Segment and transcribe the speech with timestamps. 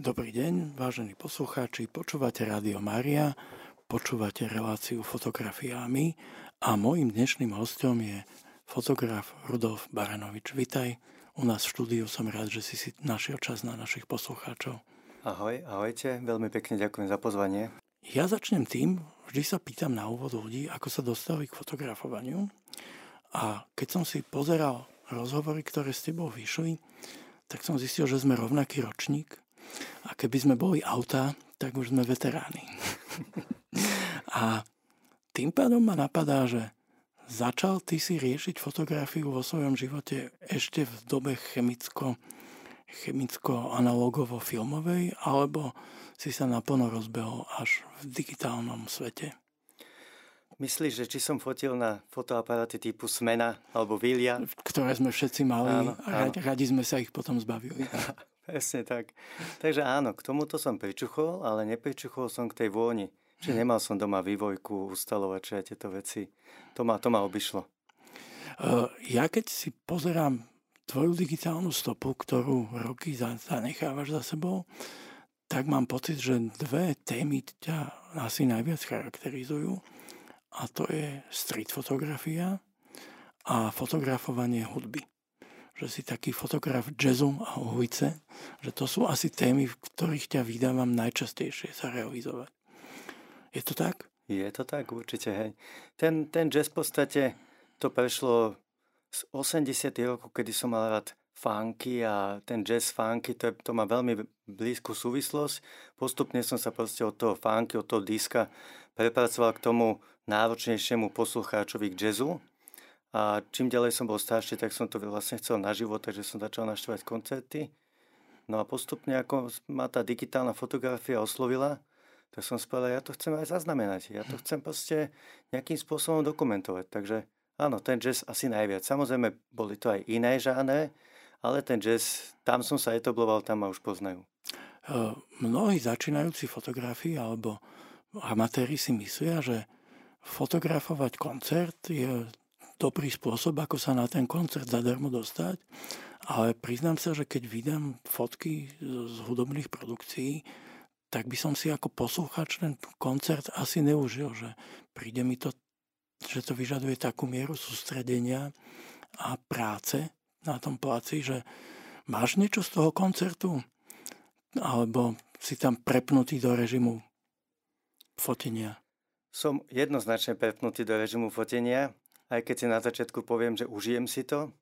[0.00, 3.36] Dobrý deň, vážení poslucháči, počúvate Rádio Mária,
[3.84, 6.16] počúvate reláciu fotografiami
[6.64, 8.24] a môjim dnešným hostom je
[8.64, 10.56] fotograf Rudolf Baranovič.
[10.56, 10.96] Vitaj
[11.36, 14.80] u nás v štúdiu, som rád, že si si našiel čas na našich poslucháčov.
[15.20, 17.68] Ahoj, ahojte, veľmi pekne ďakujem za pozvanie.
[18.00, 22.48] Ja začnem tým, vždy sa pýtam na úvod ľudí, ako sa dostali k fotografovaniu.
[23.36, 26.80] A keď som si pozeral rozhovory, ktoré s tebou vyšli,
[27.52, 29.36] tak som zistil, že sme rovnaký ročník.
[30.08, 32.64] A keby sme boli auta, tak už sme veteráni.
[34.40, 34.64] a
[35.36, 36.72] tým pádom ma napadá, že
[37.30, 42.18] začal ty si riešiť fotografiu vo svojom živote ešte v dobe chemicko,
[43.06, 45.70] chemicko-analogovo-filmovej, alebo
[46.18, 49.38] si sa naplno rozbehol až v digitálnom svete?
[50.60, 54.44] Myslíš, že či som fotil na fotoaparáty typu Smena alebo Vilia?
[54.60, 55.96] Ktoré sme všetci mali áno,
[56.36, 57.88] radi sme sa ich potom zbavili.
[58.50, 59.14] Presne tak.
[59.62, 63.06] Takže áno, k tomuto som pričuchol, ale nepričuchol som k tej vôni.
[63.38, 66.26] Čiže nemal som doma vývojku, ustalovače a tieto veci.
[66.74, 67.62] To ma, to ma obišlo.
[69.06, 70.42] Ja keď si pozerám
[70.90, 74.66] tvoju digitálnu stopu, ktorú roky zanechávaš za sebou,
[75.46, 77.78] tak mám pocit, že dve témy ťa
[78.18, 79.78] asi najviac charakterizujú
[80.58, 82.58] a to je street fotografia
[83.46, 85.06] a fotografovanie hudby.
[85.80, 88.20] Že si taký fotograf jazzu a ulice,
[88.60, 92.52] že to sú asi témy, v ktorých ťa vydávam najčastejšie sa realizovať.
[93.56, 94.04] Je to tak?
[94.28, 95.50] Je to tak, určite, hej.
[95.96, 97.22] Ten, ten jazz v podstate,
[97.80, 98.60] to prešlo
[99.10, 99.90] z 80.
[100.06, 104.20] rokov, kedy som mal rád funky a ten jazz funky, to, je, to má veľmi
[104.46, 105.64] blízku súvislosť.
[105.96, 108.52] Postupne som sa proste od toho funky, od toho diska
[108.94, 112.38] prepracoval k tomu náročnejšiemu poslucháčovi k jazzu.
[113.10, 116.62] A čím ďalej som bol starší, tak som to vlastne chcel naživo, takže som začal
[116.70, 117.60] naštívať koncerty.
[118.46, 121.82] No a postupne, ako ma tá digitálna fotografia oslovila,
[122.30, 124.14] tak som spovedal, ja to chcem aj zaznamenať.
[124.14, 125.10] Ja to chcem proste
[125.50, 126.86] nejakým spôsobom dokumentovať.
[126.86, 127.16] Takže
[127.58, 128.86] áno, ten jazz asi najviac.
[128.86, 130.94] Samozrejme, boli to aj iné žáne,
[131.42, 134.22] ale ten jazz, tam som sa etobloval, tam ma už poznajú.
[135.42, 137.58] Mnohí začínajúci fotografi alebo
[138.22, 139.66] amatéri si myslia, že
[140.22, 142.26] fotografovať koncert je
[142.80, 145.60] dobrý spôsob, ako sa na ten koncert zadarmo dostať.
[146.32, 150.40] Ale priznám sa, že keď vydám fotky z hudobných produkcií,
[151.12, 154.56] tak by som si ako posluchač ten koncert asi neužil, že
[154.96, 155.52] príde mi to,
[156.24, 158.54] že to vyžaduje takú mieru sústredenia
[159.20, 160.08] a práce,
[160.46, 161.44] na tom placi, že
[162.08, 163.60] máš niečo z toho koncertu?
[164.56, 167.04] Alebo si tam prepnutý do režimu
[168.16, 168.80] fotenia?
[169.30, 171.94] Som jednoznačne prepnutý do režimu fotenia,
[172.30, 174.54] aj keď si na začiatku poviem, že užijem si to,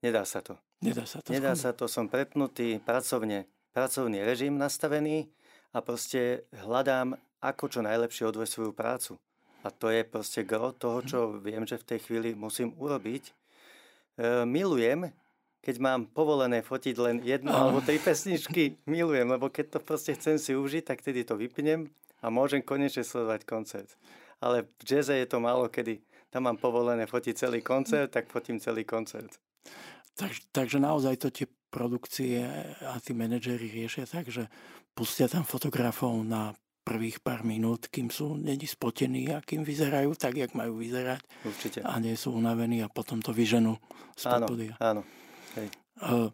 [0.00, 0.56] nedá sa to.
[0.82, 1.28] Nedá sa to.
[1.34, 5.28] Nedá sa to, som prepnutý pracovne, pracovný režim nastavený
[5.74, 9.18] a proste hľadám, ako čo najlepšie odvoj svoju prácu.
[9.62, 13.30] A to je proste gro toho, čo viem, že v tej chvíli musím urobiť
[14.12, 15.08] E, milujem,
[15.64, 17.56] keď mám povolené fotiť len jednu oh.
[17.56, 21.88] alebo tri pesničky, milujem, lebo keď to proste chcem si užiť, tak tedy to vypnem
[22.20, 23.88] a môžem konečne sledovať koncert.
[24.42, 26.02] Ale v jazze je to málo kedy.
[26.32, 29.36] Tam mám povolené fotiť celý koncert, tak fotím celý koncert.
[30.16, 32.44] Tak, takže naozaj to tie produkcie
[32.84, 34.48] a tí manažery riešia tak, že
[34.96, 40.40] pustia tam fotografov na prvých pár minút, kým sú není spotení a kým vyzerajú tak,
[40.40, 41.20] jak majú vyzerať.
[41.44, 41.78] Určite.
[41.84, 43.78] A nie sú unavení a potom to vyženú
[44.16, 44.48] z áno,
[44.82, 45.02] áno.
[45.56, 45.68] Hej.
[46.02, 46.28] Uh,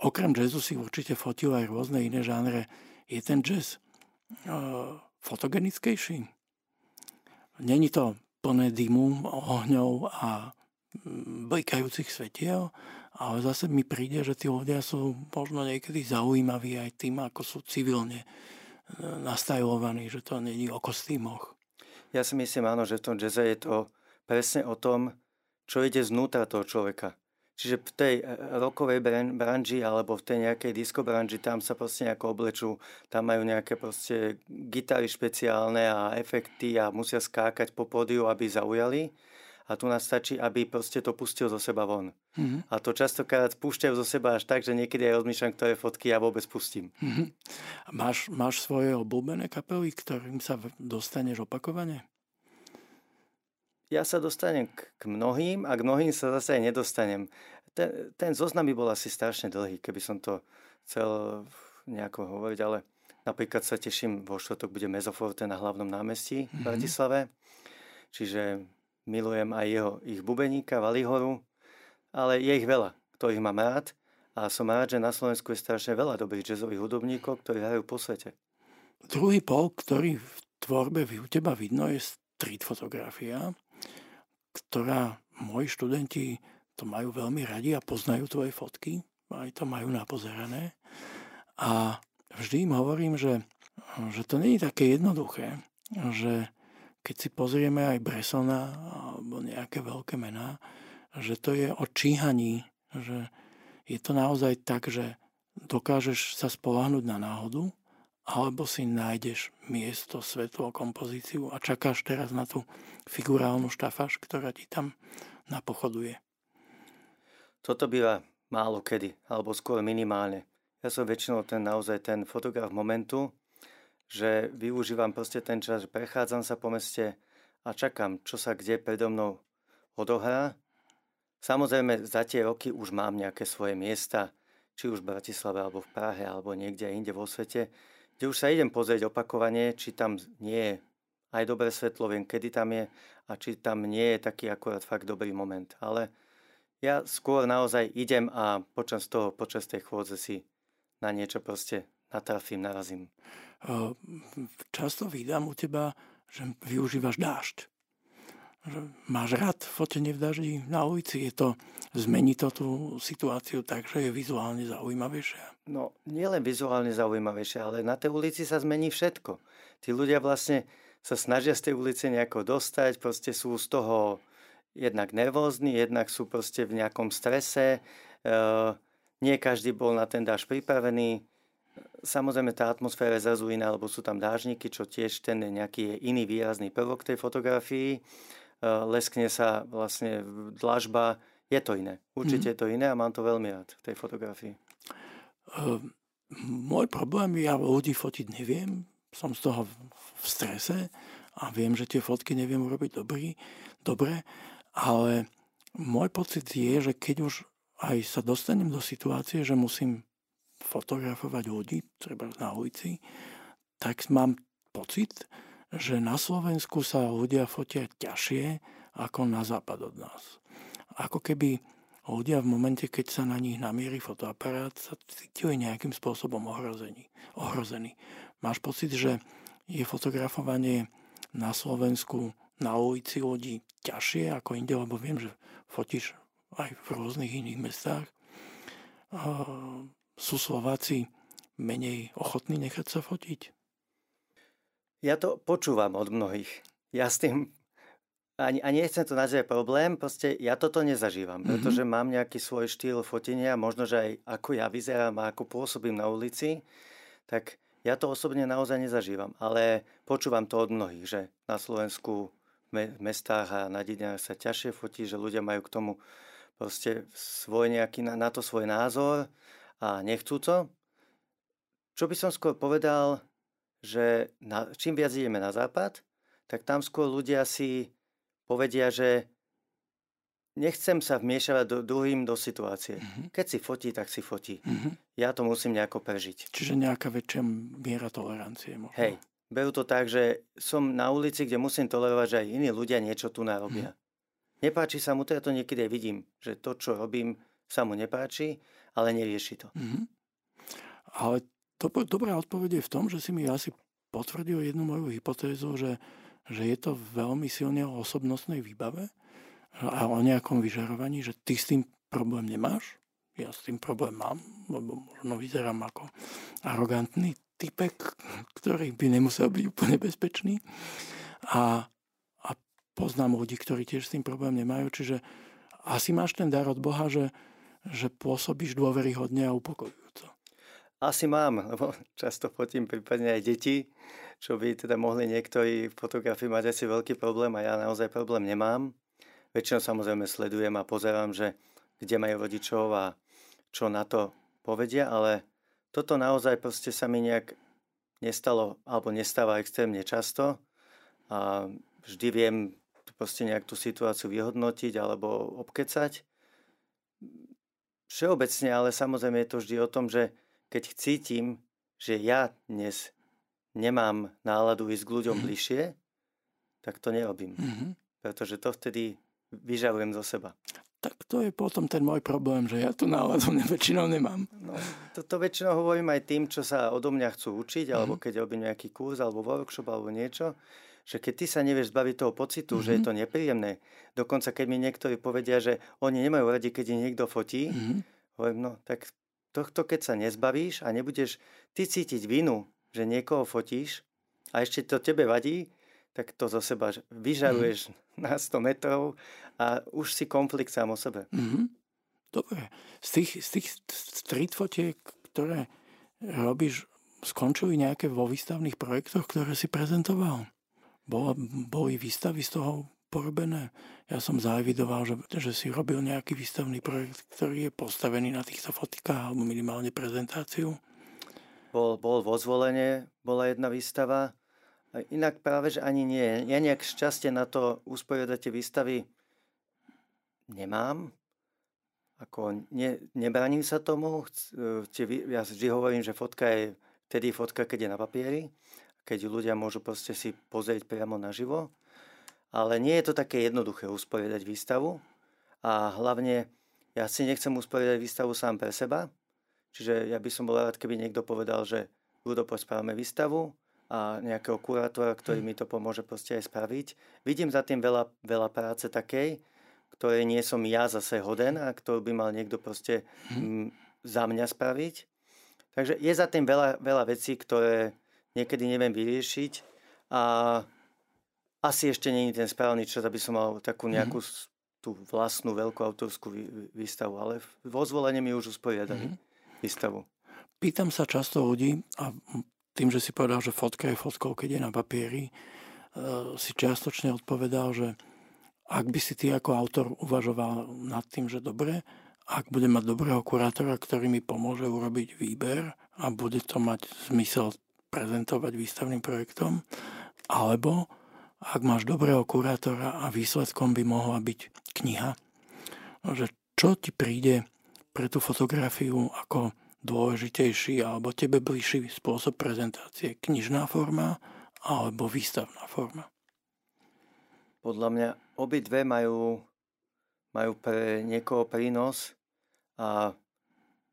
[0.00, 2.66] okrem jazzu si určite fotil aj rôzne iné žánre.
[3.06, 3.78] Je ten jazz
[4.48, 6.26] uh, fotogenickejší?
[7.62, 10.52] Není to plné dymu, ohňov a
[11.00, 12.68] mm, blikajúcich svetiel,
[13.16, 17.58] ale zase mi príde, že tí ľudia sú možno niekedy zaujímaví aj tým, ako sú
[17.64, 18.28] civilne
[19.00, 21.56] nastajlovaný, že to není o kostýmoch.
[22.12, 23.74] Ja si myslím, áno, že v tom jazze je to
[24.28, 25.16] presne o tom,
[25.64, 27.16] čo ide znútra toho človeka.
[27.54, 28.26] Čiže v tej eh,
[28.58, 28.98] rokovej
[29.34, 32.70] branži alebo v tej nejakej disco branži, tam sa proste nejako oblečú,
[33.06, 39.14] tam majú nejaké proste gitary špeciálne a efekty a musia skákať po pódiu, aby zaujali
[39.64, 42.12] a tu nás stačí, aby proste to pustil zo seba von.
[42.36, 42.68] Mm-hmm.
[42.68, 46.20] A to častokrát púšťajú zo seba až tak, že niekedy aj rozmýšľam, ktoré fotky ja
[46.20, 46.92] vôbec pustím.
[47.00, 47.26] Mm-hmm.
[47.96, 52.04] Máš, máš svoje obľúbené kapely, ktorým sa dostaneš opakovane?
[53.94, 57.30] Ja sa dostanem k, k mnohým a k mnohým sa zase aj nedostanem.
[57.78, 60.42] Ten, ten zoznam by bol asi strašne dlhý, keby som to
[60.82, 61.42] chcel
[61.86, 62.82] nejako hovoriť, ale
[63.22, 66.66] napríklad sa teším, vo štvrtok bude Mezoforte na hlavnom námestí v mm-hmm.
[66.66, 67.18] Bratislave.
[68.10, 68.66] Čiže
[69.06, 71.38] milujem aj jeho, ich bubeníka, Valihoru,
[72.10, 73.94] ale je ich veľa, ktorých mám rád.
[74.34, 78.02] A som rád, že na Slovensku je strašne veľa dobrých jazzových hudobníkov, ktorí hrajú po
[78.02, 78.34] svete.
[79.06, 83.54] Druhý pol, ktorý v tvorbe u teba vidno, je street fotografia,
[84.54, 86.38] ktorá moji študenti
[86.78, 89.02] to majú veľmi radi a poznajú tvoje fotky,
[89.34, 90.78] aj to majú napozerané.
[91.58, 91.98] A
[92.38, 93.42] vždy im hovorím, že,
[94.14, 95.58] že to je také jednoduché,
[96.14, 96.50] že
[97.04, 98.72] keď si pozrieme aj Bresona
[99.12, 100.56] alebo nejaké veľké mená,
[101.18, 103.30] že to je o číhaní, že
[103.86, 105.20] je to naozaj tak, že
[105.54, 107.70] dokážeš sa spolahnuť na náhodu,
[108.24, 112.64] alebo si nájdeš miesto, svetlo, kompozíciu a čakáš teraz na tú
[113.04, 114.96] figurálnu štafáž, ktorá ti tam
[115.52, 116.16] napochoduje.
[117.60, 120.44] Toto býva málo kedy, alebo skôr minimálne.
[120.84, 123.32] Ja som väčšinou ten naozaj ten fotograf momentu,
[124.08, 127.16] že využívam proste ten čas, že prechádzam sa po meste
[127.64, 129.40] a čakám, čo sa kde predo mnou
[129.96, 130.52] odohrá
[131.44, 134.32] Samozrejme, za tie roky už mám nejaké svoje miesta,
[134.72, 137.68] či už v Bratislave, alebo v Prahe, alebo niekde inde vo svete,
[138.24, 140.74] kde už sa idem pozrieť opakovane, či tam nie je
[141.36, 142.88] aj dobré svetlo, viem, kedy tam je
[143.28, 145.68] a či tam nie je taký akurát fakt dobrý moment.
[145.76, 146.08] Ale
[146.80, 150.40] ja skôr naozaj idem a počas toho, počas tej chôdze si
[151.04, 153.12] na niečo proste natrafím, narazím.
[154.72, 155.92] Často vydám u teba,
[156.24, 157.73] že využívaš dážď
[159.08, 161.48] máš rád fotenie v daždi na ulici, je to,
[161.92, 165.68] zmení to tú situáciu tak, že je vizuálne zaujímavejšia?
[165.68, 169.36] No, nielen vizuálne zaujímavejšie, ale na tej ulici sa zmení všetko.
[169.84, 170.64] Tí ľudia vlastne
[171.04, 174.20] sa snažia z tej ulice nejako dostať, proste sú z toho
[174.72, 178.32] jednak nervózni, jednak sú proste v nejakom strese, e,
[179.20, 181.20] nie každý bol na ten dáž pripravený,
[182.04, 186.28] Samozrejme tá atmosféra je zrazu iná, lebo sú tam dážniky, čo tiež ten nejaký iný
[186.28, 187.98] výrazný prvok tej fotografii.
[188.64, 190.24] Eh, leskne sa vlastne
[190.56, 191.20] dlažba,
[191.52, 192.00] je to iné.
[192.16, 192.56] Určite mm-hmm.
[192.56, 194.56] je to iné a mám to veľmi rád v tej fotografii.
[195.60, 195.76] Uh,
[196.48, 199.68] môj problém, ja ľudí fotiť neviem, som z toho
[200.16, 200.88] v strese
[201.36, 203.36] a viem, že tie fotky neviem urobiť dobrý,
[203.84, 204.24] dobre,
[204.72, 205.28] ale
[205.76, 207.44] môj pocit je, že keď už
[207.84, 210.08] aj sa dostanem do situácie, že musím
[210.64, 212.96] fotografovať ľudí, treba na ulici,
[213.76, 214.40] tak mám
[214.72, 215.28] pocit,
[215.74, 218.62] že na Slovensku sa ľudia fotia ťažšie
[218.94, 220.38] ako na západ od nás.
[220.94, 221.58] Ako keby
[222.06, 227.10] ľudia v momente, keď sa na nich namierí fotoaparát, sa cítili nejakým spôsobom ohrození.
[227.34, 227.98] ohrozený.
[228.38, 229.18] Máš pocit, že
[229.66, 230.86] je fotografovanie
[231.34, 235.34] na Slovensku na ulici ľudí ťažšie ako inde, lebo viem, že
[235.66, 236.14] fotíš
[236.54, 238.06] aj v rôznych iných mestách.
[240.14, 241.10] Sú Slováci
[241.58, 243.50] menej ochotní nechať sa fotiť?
[245.04, 246.48] Ja to počúvam od mnohých.
[246.96, 247.52] Ja s tým
[248.40, 251.50] ani, ani nechcem to nazvať problém, proste ja toto nezažívam, mm-hmm.
[251.60, 256.00] pretože mám nejaký svoj štýl fotenia, možno, že aj ako ja vyzerám a ako pôsobím
[256.00, 256.64] na ulici,
[257.28, 262.32] tak ja to osobne naozaj nezažívam, ale počúvam to od mnohých, že na Slovensku
[262.72, 265.92] v mestách a na dedinách sa ťažšie fotí, že ľudia majú k tomu
[266.56, 269.28] proste svoj nejaký, na, na to svoj názor
[269.78, 270.66] a nechcú to.
[271.94, 273.22] Čo by som skôr povedal,
[273.84, 276.00] že na, čím viac ideme na západ,
[276.48, 277.92] tak tam skôr ľudia si
[278.48, 279.28] povedia, že
[280.56, 282.96] nechcem sa vmiešavať do, druhým do situácie.
[282.96, 283.26] Mm-hmm.
[283.34, 284.64] Keď si fotí, tak si fotí.
[284.64, 285.20] Mm-hmm.
[285.20, 286.48] Ja to musím nejako prežiť.
[286.48, 287.42] Čiže nejaká väčšia
[287.84, 288.78] miera tolerancie.
[288.78, 288.96] Možno.
[288.96, 289.20] Hej,
[289.50, 293.28] berú to tak, že som na ulici, kde musím tolerovať, že aj iní ľudia niečo
[293.28, 293.92] tu narobia.
[293.92, 294.62] Mm-hmm.
[294.64, 297.36] Nepáči sa mu to, ja to niekedy aj vidím, že to, čo robím,
[297.68, 298.62] sa mu nepáči,
[298.96, 299.68] ale nerieši to.
[299.74, 300.02] Mm-hmm.
[301.20, 301.42] Ale
[301.76, 303.74] to, dobrá odpoveď je v tom, že si mi asi
[304.14, 305.98] potvrdil jednu moju hypotézu, že,
[306.46, 309.10] že je to veľmi silne o osobnostnej výbave
[309.82, 312.94] a o nejakom vyžarovaní, že ty s tým problém nemáš.
[313.34, 314.38] Ja s tým problém mám,
[314.70, 316.06] lebo možno vyzerám ako
[316.62, 318.14] arogantný typek,
[318.54, 320.62] ktorý by nemusel byť úplne bezpečný.
[321.50, 321.90] A,
[322.46, 322.50] a
[322.94, 325.16] poznám ľudí, ktorí tiež s tým problém nemajú, čiže
[325.82, 327.34] asi máš ten dar od Boha, že,
[327.90, 330.03] že pôsobíš dôveryhodne a upokojujúco.
[331.04, 333.84] Asi mám, lebo často fotím prípadne aj deti,
[334.40, 338.88] čo by teda mohli niektorí fotografii mať asi veľký problém a ja naozaj problém nemám.
[339.52, 341.60] Väčšinou samozrejme sledujem a pozerám, že
[342.00, 343.04] kde majú rodičov a
[343.68, 344.32] čo na to
[344.64, 345.44] povedia, ale
[345.92, 347.52] toto naozaj proste sa mi nejak
[348.24, 350.56] nestalo alebo nestáva extrémne často
[351.28, 351.68] a
[352.08, 352.56] vždy viem
[353.20, 356.24] proste nejak tú situáciu vyhodnotiť alebo obkecať.
[358.08, 360.32] Všeobecne, ale samozrejme je to vždy o tom, že
[360.68, 361.58] keď cítim,
[361.98, 363.14] že ja dnes
[363.74, 365.46] nemám náladu ísť k ľuďom mm-hmm.
[365.50, 365.82] bližšie,
[366.84, 367.56] tak to nerobím.
[367.56, 367.90] Mm-hmm.
[368.22, 369.18] Pretože to vtedy
[369.52, 370.56] vyžarujem zo seba.
[371.04, 374.48] tak to je potom ten môj problém, že ja tu náladu väčšinou nemám.
[374.64, 374.72] No,
[375.12, 377.96] to, to väčšinou hovorím aj tým, čo sa odo mňa chcú učiť, mm-hmm.
[377.96, 380.56] alebo keď robím nejaký kurz, alebo workshop, alebo niečo,
[381.04, 382.86] že keď ty sa nevieš zbaviť toho pocitu, mm-hmm.
[382.88, 383.72] že je to nepríjemné,
[384.16, 387.96] dokonca keď mi niektorí povedia, že oni nemajú radi, keď ich niekto fotí, mm-hmm.
[388.40, 389.04] hovorím, no tak
[389.54, 391.38] tohto keď sa nezbavíš a nebudeš
[391.70, 394.02] ty cítiť vinu, že niekoho fotíš
[394.50, 395.70] a ešte to tebe vadí,
[396.14, 398.22] tak to zo seba vyžaruješ mm-hmm.
[398.26, 399.02] na 100 metrov
[399.58, 401.30] a už si konflikt sám o sebe.
[401.30, 401.64] Mm-hmm.
[402.34, 402.66] Dobre.
[402.98, 404.98] Z tých, z tých street fotiek,
[405.30, 405.70] ktoré
[406.18, 406.90] robíš,
[407.22, 410.44] skončili nejaké vo výstavných projektoch, ktoré si prezentoval?
[411.06, 411.32] Bola,
[411.70, 413.70] boli výstavy z toho porobené?
[414.10, 418.74] Ja som zaevidoval, že, že si robil nejaký výstavný projekt, ktorý je postavený na týchto
[418.74, 420.74] fotkách alebo minimálne prezentáciu.
[421.70, 424.34] Bol, bol vo zvolenie, bola jedna výstava.
[425.14, 426.42] Inak práve, že ani nie.
[426.50, 428.96] Ja nejak šťastie na to usporiadať tie výstavy
[430.50, 431.14] nemám.
[432.18, 434.26] Ako ne, nebraním sa tomu.
[435.30, 436.74] Ja vždy hovorím, že fotka je
[437.10, 438.42] vtedy fotka, keď je na papieri
[439.04, 441.68] keď ľudia môžu proste si pozrieť priamo naživo.
[442.54, 445.02] Ale nie je to také jednoduché usporiadať výstavu
[445.66, 446.46] a hlavne
[446.94, 449.10] ja si nechcem usporiadať výstavu sám pre seba,
[449.74, 451.90] čiže ja by som bol rád, keby niekto povedal, že
[452.22, 453.50] ľudo spravíme výstavu
[453.90, 456.86] a nejakého kurátora, ktorý mi to pomôže proste aj spraviť.
[457.26, 459.42] Vidím za tým veľa, veľa práce takej,
[459.98, 463.02] ktoré nie som ja zase hoden a ktorú by mal niekto proste
[463.34, 463.70] mm,
[464.06, 464.94] za mňa spraviť.
[465.74, 467.92] Takže je za tým veľa, veľa vecí, ktoré
[468.38, 469.52] niekedy neviem vyriešiť
[470.14, 470.22] a
[471.64, 473.92] asi ešte je ten správny čas, aby som mal takú mhm.
[473.96, 474.82] nejakú mm-hmm.
[474.84, 476.28] tú vlastnú veľkú autorskú
[476.76, 479.64] výstavu, ale vo zvolenie mi už usporiadali mm-hmm.
[479.64, 480.04] výstavu.
[480.60, 482.12] Pýtam sa často ľudí a
[482.76, 485.32] tým, že si povedal, že fotka je fotkou, keď je na papieri, e,
[486.36, 487.88] si čiastočne odpovedal, že
[488.68, 491.84] ak by si ty ako autor uvažoval nad tým, že dobre,
[492.24, 495.68] ak budem mať dobrého kurátora, ktorý mi pomôže urobiť výber
[496.00, 497.52] a bude to mať zmysel
[497.92, 499.60] prezentovať výstavným projektom,
[500.32, 500.88] alebo
[501.44, 504.40] ak máš dobrého kurátora a výsledkom by mohla byť
[504.80, 505.12] kniha,
[506.16, 507.44] že čo ti príde
[507.92, 509.52] pre tú fotografiu ako
[509.84, 514.16] dôležitejší alebo tebe bližší spôsob prezentácie, knižná forma
[514.64, 516.08] alebo výstavná forma?
[517.60, 518.08] Podľa mňa
[518.40, 519.40] obidve majú,
[520.32, 522.16] majú pre niekoho prínos
[522.80, 523.12] a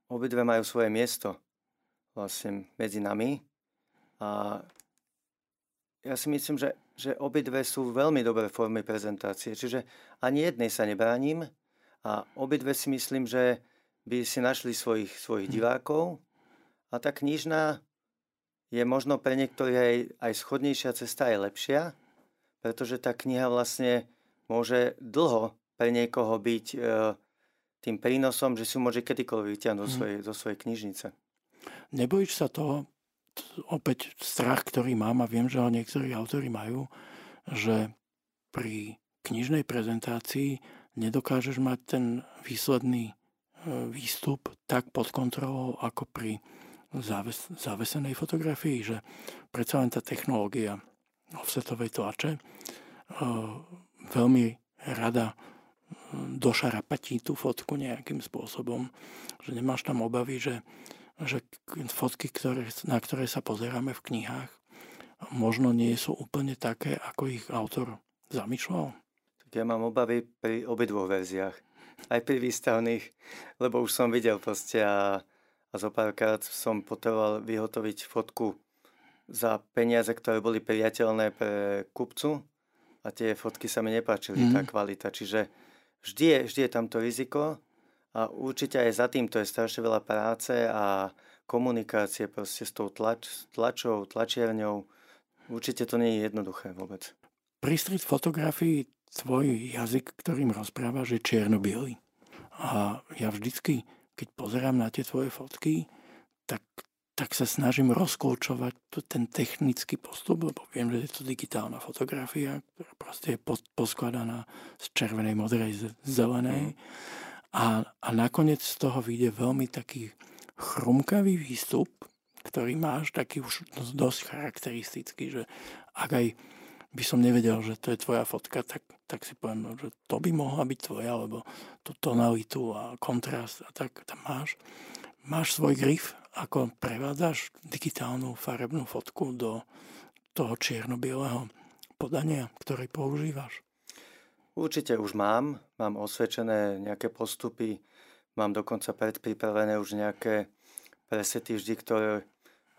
[0.08, 1.36] obidve majú svoje miesto
[2.16, 3.40] vlastne medzi nami.
[4.20, 4.60] A
[6.04, 9.58] ja si myslím, že, že obidve sú veľmi dobré formy prezentácie.
[9.58, 9.82] Čiže
[10.22, 11.42] ani jednej sa nebránim
[12.06, 13.66] a obidve si myslím, že
[14.06, 15.54] by si našli svojich, svojich hm.
[15.58, 16.22] divákov.
[16.94, 17.82] A tá knižná
[18.70, 21.82] je možno pre niektorých aj, aj schodnejšia cesta, je lepšia,
[22.62, 24.06] pretože tá kniha vlastne
[24.46, 26.78] môže dlho pre niekoho byť e,
[27.82, 29.96] tým prínosom, že si môže kedykoľvek vyťahnuť mm.
[29.98, 31.08] svojej, zo svojej knižnice.
[31.92, 32.88] Nebojíš sa toho,
[33.72, 36.88] opäť strach, ktorý mám a viem, že ho niektorí autori majú,
[37.48, 37.92] že
[38.52, 40.60] pri knižnej prezentácii
[41.00, 42.06] nedokážeš mať ten
[42.44, 43.14] výsledný e,
[43.88, 46.44] výstup tak pod kontrolou ako pri
[47.00, 48.98] záves, závesenej fotografii, že
[49.54, 50.76] predsa len tá technológia
[51.40, 52.40] offsetovej tlače e,
[54.12, 54.46] veľmi
[55.00, 55.36] rada e,
[56.36, 58.92] došarapatí tú fotku nejakým spôsobom,
[59.48, 60.60] že nemáš tam obavy, že
[61.26, 61.46] že
[61.90, 64.52] fotky, ktoré, na ktoré sa pozeráme v knihách,
[65.30, 68.02] možno nie sú úplne také, ako ich autor
[68.34, 68.96] zamýšľal?
[69.46, 71.54] Tak ja mám obavy pri obidvoch verziách.
[72.10, 73.04] Aj pri výstavných,
[73.62, 75.22] lebo už som videl proste a,
[75.70, 78.58] a zo párkrát som potreboval vyhotoviť fotku
[79.30, 82.42] za peniaze, ktoré boli priateľné pre kupcu
[83.06, 84.54] a tie fotky sa mi nepáčili, mm.
[84.54, 85.14] tá kvalita.
[85.14, 85.48] Čiže
[86.02, 87.62] vždy je, vždy je tam to riziko,
[88.12, 91.16] a určite aj za týmto je strašne veľa práce a
[91.48, 94.84] komunikácie proste s tou tlač, tlačou, tlačierňou.
[95.52, 97.12] Určite to nie je jednoduché vôbec.
[97.64, 101.60] Pri street fotografii tvoj jazyk, ktorým rozprávaš, je čierno
[102.60, 103.84] A ja vždycky,
[104.16, 105.88] keď pozerám na tie tvoje fotky,
[106.48, 106.64] tak,
[107.16, 108.76] tak sa snažím rozkľúčovať
[109.08, 113.40] ten technický postup, lebo viem, že je to digitálna fotografia, ktorá proste je
[113.76, 114.48] poskladaná
[114.80, 116.76] z červenej, modrej, zelenej.
[116.76, 120.16] Mm a, a nakoniec z toho vyjde veľmi taký
[120.56, 121.92] chrumkavý výstup,
[122.48, 125.44] ktorý máš taký už dosť charakteristický, že
[125.94, 126.26] ak aj
[126.92, 130.32] by som nevedel, že to je tvoja fotka, tak, tak si poviem, že to by
[130.36, 131.48] mohla byť tvoja, lebo
[131.84, 134.60] tú tonalitu a kontrast a tak tam máš.
[135.24, 139.64] Máš svoj grif, ako prevádzaš digitálnu farebnú fotku do
[140.32, 140.96] toho čierno
[142.00, 143.64] podania, ktorý používaš?
[144.52, 147.80] Určite už mám, mám osvedčené nejaké postupy,
[148.36, 150.52] mám dokonca predpripravené už nejaké
[151.08, 152.10] presety vždy, ktoré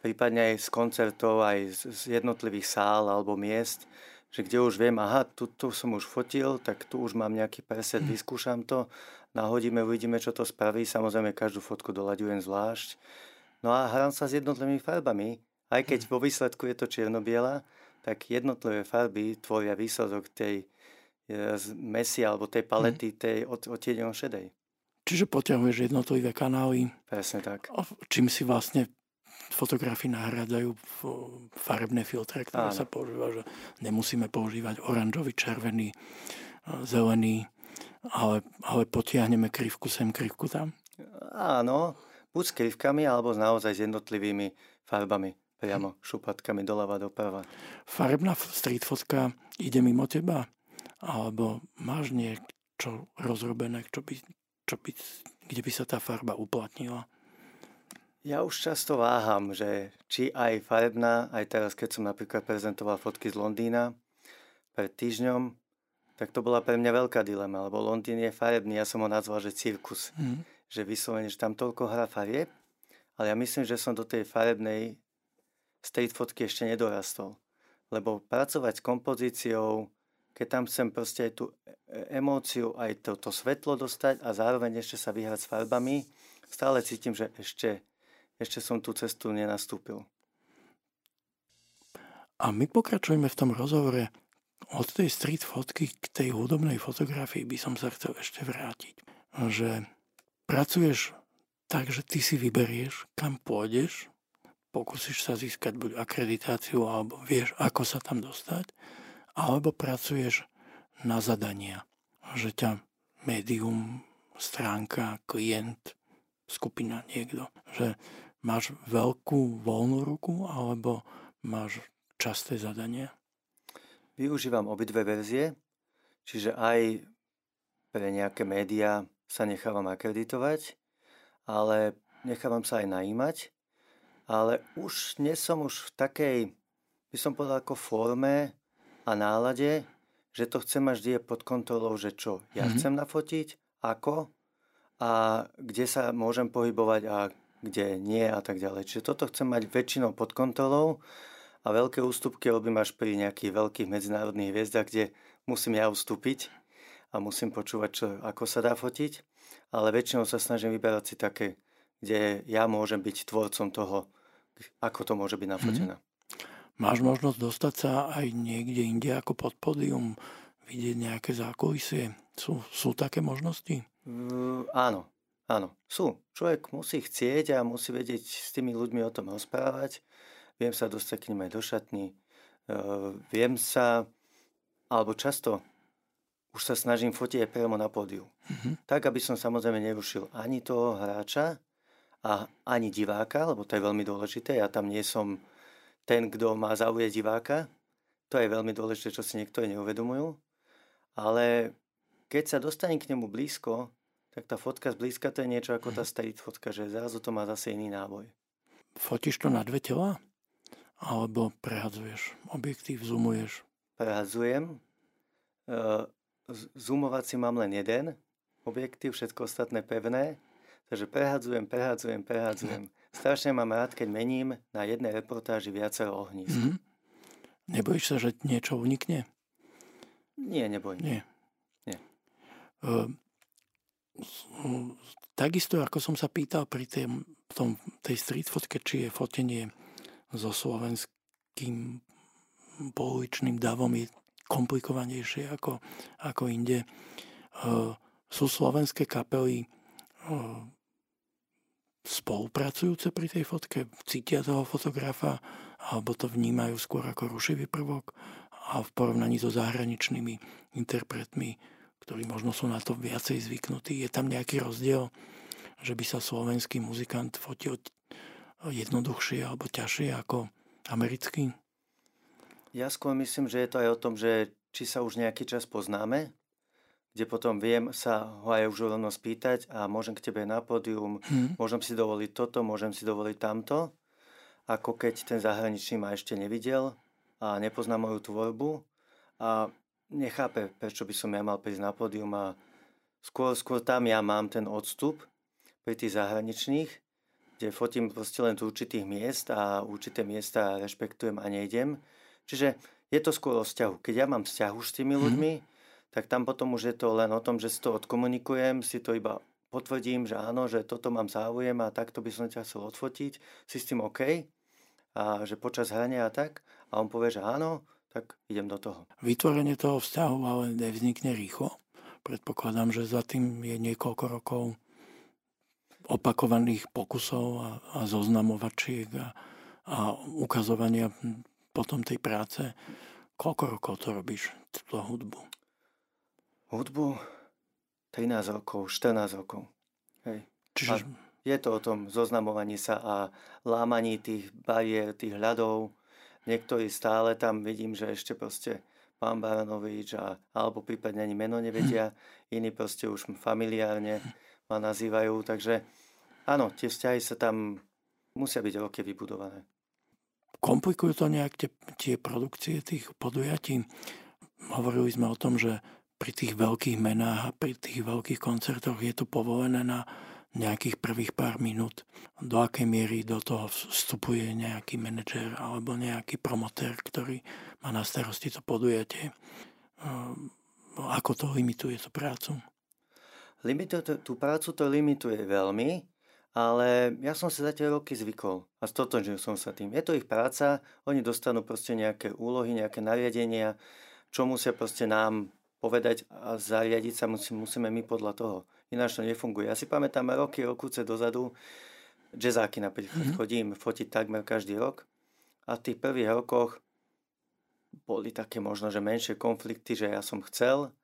[0.04, 3.88] prípadne aj z koncertov, aj z jednotlivých sál alebo miest,
[4.32, 7.60] že kde už viem, aha, tu, tu som už fotil, tak tu už mám nejaký
[7.64, 8.10] preset, mm.
[8.16, 8.88] vyskúšam to,
[9.36, 10.88] nahodíme, uvidíme, čo to spraví.
[10.88, 12.96] Samozrejme, každú fotku doľaďujem zvlášť.
[13.60, 15.36] No a hrám sa s jednotlivými farbami,
[15.68, 16.08] aj keď mm.
[16.08, 17.60] vo výsledku je to čierno-biela,
[18.02, 20.66] tak jednotlivé farby tvoria výsledok tej
[21.76, 23.16] mesi alebo tej palety, mm.
[23.18, 24.50] tej odtieňom šedej.
[25.02, 26.90] Čiže poťahuješ jednotlivé kanály.
[27.10, 27.66] Presne tak.
[28.06, 28.86] Čím si vlastne
[29.52, 30.70] fotografii nahrádzajú
[31.52, 32.78] farebné filtre, ktoré Áno.
[32.78, 33.42] sa používa, že
[33.84, 35.96] nemusíme používať oranžový, červený, e,
[36.88, 37.44] zelený,
[38.16, 40.72] ale, ale potiahneme krivku sem, krivku tam.
[41.36, 41.98] Áno,
[42.32, 44.54] buď s krivkami, alebo naozaj s jednotlivými
[44.88, 47.46] farbami priamo šupatkami doľava doprava.
[47.86, 49.30] Farebná street fotka
[49.62, 50.50] ide mimo teba?
[51.02, 54.14] Alebo máš niečo rozrobené, čo by,
[54.70, 54.90] čo by,
[55.50, 57.10] kde by sa tá farba uplatnila?
[58.22, 63.26] Ja už často váham, že či aj farebná, aj teraz, keď som napríklad prezentoval fotky
[63.26, 63.98] z Londýna
[64.78, 65.58] pred týždňom,
[66.14, 69.42] tak to bola pre mňa veľká dilema, lebo Londýn je farebný, ja som ho nazval,
[69.42, 70.14] že cirkus.
[70.14, 70.46] Mm.
[70.70, 72.46] Že vyslovene, že tam toľko hra farieb,
[73.18, 74.94] ale ja myslím, že som do tej farebnej
[75.82, 77.34] street fotky ešte nedorastol.
[77.90, 79.90] Lebo pracovať s kompozíciou,
[80.32, 81.52] keď tam chcem proste aj tú e,
[82.16, 86.04] emóciu, aj to, to svetlo dostať a zároveň ešte sa vyhrať s farbami,
[86.48, 87.84] stále cítim, že ešte,
[88.40, 90.04] ešte som tú cestu nenastúpil.
[92.42, 94.10] A my pokračujeme v tom rozhovore
[94.72, 98.98] od tej street fotky k tej hudobnej fotografii by som sa chcel ešte vrátiť.
[99.36, 99.86] Že
[100.48, 101.14] pracuješ
[101.70, 104.10] tak, že ty si vyberieš, kam pôjdeš,
[104.72, 108.72] pokúsiš sa získať buď akreditáciu, alebo vieš, ako sa tam dostať
[109.34, 110.44] alebo pracuješ
[111.02, 111.84] na zadania,
[112.36, 112.80] že ťa
[113.24, 114.04] médium,
[114.36, 115.96] stránka, klient,
[116.46, 117.96] skupina, niekto, že
[118.44, 121.06] máš veľkú voľnú ruku alebo
[121.46, 121.80] máš
[122.20, 123.10] časté zadania?
[124.18, 125.56] Využívam obidve verzie,
[126.28, 127.02] čiže aj
[127.90, 130.76] pre nejaké médiá sa nechávam akreditovať,
[131.48, 131.96] ale
[132.28, 133.36] nechávam sa aj najímať,
[134.28, 136.38] ale už nie som už v takej,
[137.10, 138.52] by som povedal, ako forme,
[139.06, 139.82] a nálade,
[140.32, 142.76] že to chcem mať vždy pod kontrolou, že čo ja mm-hmm.
[142.78, 143.48] chcem nafotiť,
[143.84, 144.32] ako
[145.02, 145.10] a
[145.58, 147.18] kde sa môžem pohybovať a
[147.62, 148.86] kde nie a tak ďalej.
[148.86, 151.02] Čiže toto chcem mať väčšinou pod kontrolou
[151.62, 155.10] a veľké ústupky robím až pri nejakých veľkých medzinárodných hviezdach, kde
[155.46, 156.50] musím ja ustúpiť
[157.10, 159.22] a musím počúvať, čo, ako sa dá fotiť,
[159.74, 161.58] ale väčšinou sa snažím vyberať si také,
[162.02, 164.06] kde ja môžem byť tvorcom toho,
[164.82, 165.94] ako to môže byť nafotené.
[165.98, 166.11] Mm-hmm.
[166.80, 170.16] Máš možnosť dostať sa aj niekde inde ako pod pódium,
[170.70, 172.16] vidieť nejaké zákulisie?
[172.32, 173.84] Sú, sú také možnosti?
[174.08, 175.04] Uh, áno,
[175.46, 176.16] áno, sú.
[176.32, 180.00] Človek musí chcieť a musí vedieť s tými ľuďmi o tom rozprávať.
[180.56, 182.04] Viem sa dostať k nim aj do šatny.
[182.66, 184.08] Uh, viem sa,
[184.88, 185.60] alebo často
[186.52, 188.28] už sa snažím fotiť aj priamo na pódiu.
[188.28, 188.76] Uh-huh.
[188.84, 191.56] Tak, aby som samozrejme nerušil ani toho hráča
[192.22, 194.60] a ani diváka, lebo to je veľmi dôležité.
[194.60, 195.40] Ja tam nie som
[196.04, 197.56] ten, kto má zaujať diváka.
[198.32, 200.34] To je veľmi dôležité, čo si niektorí neuvedomujú.
[201.14, 201.76] Ale
[202.32, 203.92] keď sa dostane k nemu blízko,
[204.32, 206.10] tak tá fotka zblízka to je niečo ako tá mhm.
[206.10, 208.24] street fotka, že zrazu to má zase iný náboj.
[208.96, 210.20] Fotíš to na dve tela?
[211.02, 213.66] Alebo prehadzuješ objektív, zoomuješ?
[213.98, 214.78] Prehadzujem.
[215.66, 216.06] Uh,
[216.78, 218.14] zoomovať si mám len jeden
[218.62, 220.38] objektív, všetko ostatné pevné.
[220.88, 222.82] Takže prehadzujem, prehadzujem, prehadzujem.
[223.12, 226.56] Strašne mám rád, keď mením na jednej reportáži viacero ohnízk.
[226.56, 226.76] Mm-hmm.
[227.76, 229.28] Nebojíš sa, že niečo unikne?
[230.40, 231.04] Nie, nebojím.
[231.04, 231.20] Nie.
[231.86, 231.98] Nie.
[232.82, 233.12] Uh,
[235.36, 237.06] takisto, ako som sa pýtal pri tej,
[237.52, 239.68] tom, tej street fotke, či je fotenie
[240.32, 242.00] so slovenským
[242.96, 244.08] pouličným davom je
[244.48, 245.78] komplikovanejšie ako,
[246.24, 246.88] ako inde.
[247.62, 247.94] Uh,
[248.32, 249.68] sú slovenské kapely
[250.28, 250.64] uh,
[252.02, 255.38] spolupracujúce pri tej fotke, cítia toho fotografa,
[255.90, 258.14] alebo to vnímajú skôr ako rušivý prvok?
[258.74, 260.38] A v porovnaní so zahraničnými
[260.78, 261.58] interpretmi,
[262.02, 265.10] ktorí možno sú na to viacej zvyknutí, je tam nejaký rozdiel,
[265.82, 267.78] že by sa slovenský muzikant fotil
[268.62, 270.46] jednoduchšie alebo ťažšie ako
[270.90, 271.50] americký?
[272.72, 275.68] Ja skôr myslím, že je to aj o tom, že či sa už nejaký čas
[275.68, 276.32] poznáme,
[277.12, 281.20] kde potom viem sa ho aj už rovno spýtať a môžem k tebe na pódium,
[281.20, 281.60] hmm.
[281.60, 283.92] môžem si dovoliť toto, môžem si dovoliť tamto,
[284.64, 286.96] ako keď ten zahraničný ma ešte nevidel
[287.42, 288.80] a nepozná moju tvorbu.
[289.42, 289.68] A
[290.08, 292.56] nechápe, prečo by som ja mal prísť na pódium a
[293.20, 295.20] skôr, skôr tam ja mám ten odstup
[295.82, 296.90] pri tých zahraničných,
[297.58, 301.98] kde fotím proste len z určitých miest a určité miesta rešpektujem a nejdem.
[302.46, 302.78] Čiže
[303.12, 304.00] je to skôr o vzťahu.
[304.00, 305.22] Keď ja mám vzťahu s tými mhm.
[305.26, 305.71] ľuďmi, hmm.
[306.12, 309.16] Tak tam potom už je to len o tom, že si to odkomunikujem, si to
[309.16, 309.40] iba
[309.72, 313.32] potvrdím, že áno, že toto mám záujem a takto by som ťa chcel odfotiť,
[313.64, 314.44] si s tým OK
[315.16, 316.60] a že počas hrania a tak
[316.92, 317.80] a on povie, že áno,
[318.12, 319.08] tak idem do toho.
[319.24, 321.80] Vytvorenie toho vzťahu ale nevznikne rýchlo.
[322.22, 324.76] Predpokladám, že za tým je niekoľko rokov
[326.12, 329.32] opakovaných pokusov a, a zoznamovačiek a,
[329.88, 329.98] a
[330.44, 331.08] ukazovania
[331.72, 332.60] potom tej práce.
[333.40, 335.61] Koľko rokov to robíš, túto hudbu?
[336.72, 337.20] Hudbu
[338.16, 339.68] 13 rokov, 14 rokov.
[340.24, 340.48] Hej.
[340.72, 340.90] Čiže...
[340.90, 340.96] A
[341.42, 343.14] je to o tom zoznamovaní sa a
[343.66, 345.92] lámaní tých bariér, tých hľadov,
[346.42, 348.82] Niektorí stále tam vidím, že ešte proste
[349.22, 352.10] pán Baranovič a, alebo prípadne ani meno nevedia,
[352.50, 354.18] iní proste už familiárne
[354.66, 355.86] ma nazývajú, takže
[356.50, 357.78] áno, tie vzťahy sa tam
[358.34, 359.62] musia byť roky vybudované.
[360.58, 363.86] Komplikujú to nejak tie, tie produkcie tých podujatí?
[364.74, 365.78] Hovorili sme o tom, že
[366.22, 370.06] pri tých veľkých menách a pri tých veľkých koncertoch je to povolené na
[370.54, 372.06] nejakých prvých pár minút,
[372.38, 377.42] do akej miery do toho vstupuje nejaký manažer alebo nejaký promotér, ktorý
[377.82, 379.34] má na starosti to podujatie.
[380.06, 380.54] Ehm,
[380.94, 382.54] ako to limituje tú prácu?
[383.66, 386.06] Limituje, tú prácu to limituje veľmi,
[386.54, 389.90] ale ja som sa za tie roky zvykol a stotožnil som sa tým.
[389.90, 393.74] Je to ich práca, oni dostanú proste nejaké úlohy, nejaké nariadenia,
[394.30, 395.50] čo musia proste nám
[395.82, 398.56] povedať a zariadiť sa musíme my podľa toho.
[398.94, 399.66] Ináč to nefunguje.
[399.66, 401.50] Ja si pamätám roky, rokuce dozadu,
[402.30, 403.36] jazzáky napríklad mm-hmm.
[403.36, 405.02] chodím fotiť takmer každý rok
[405.66, 406.78] a v tých prvých rokoch
[408.06, 410.94] boli také možno, že menšie konflikty, že ja som chcel,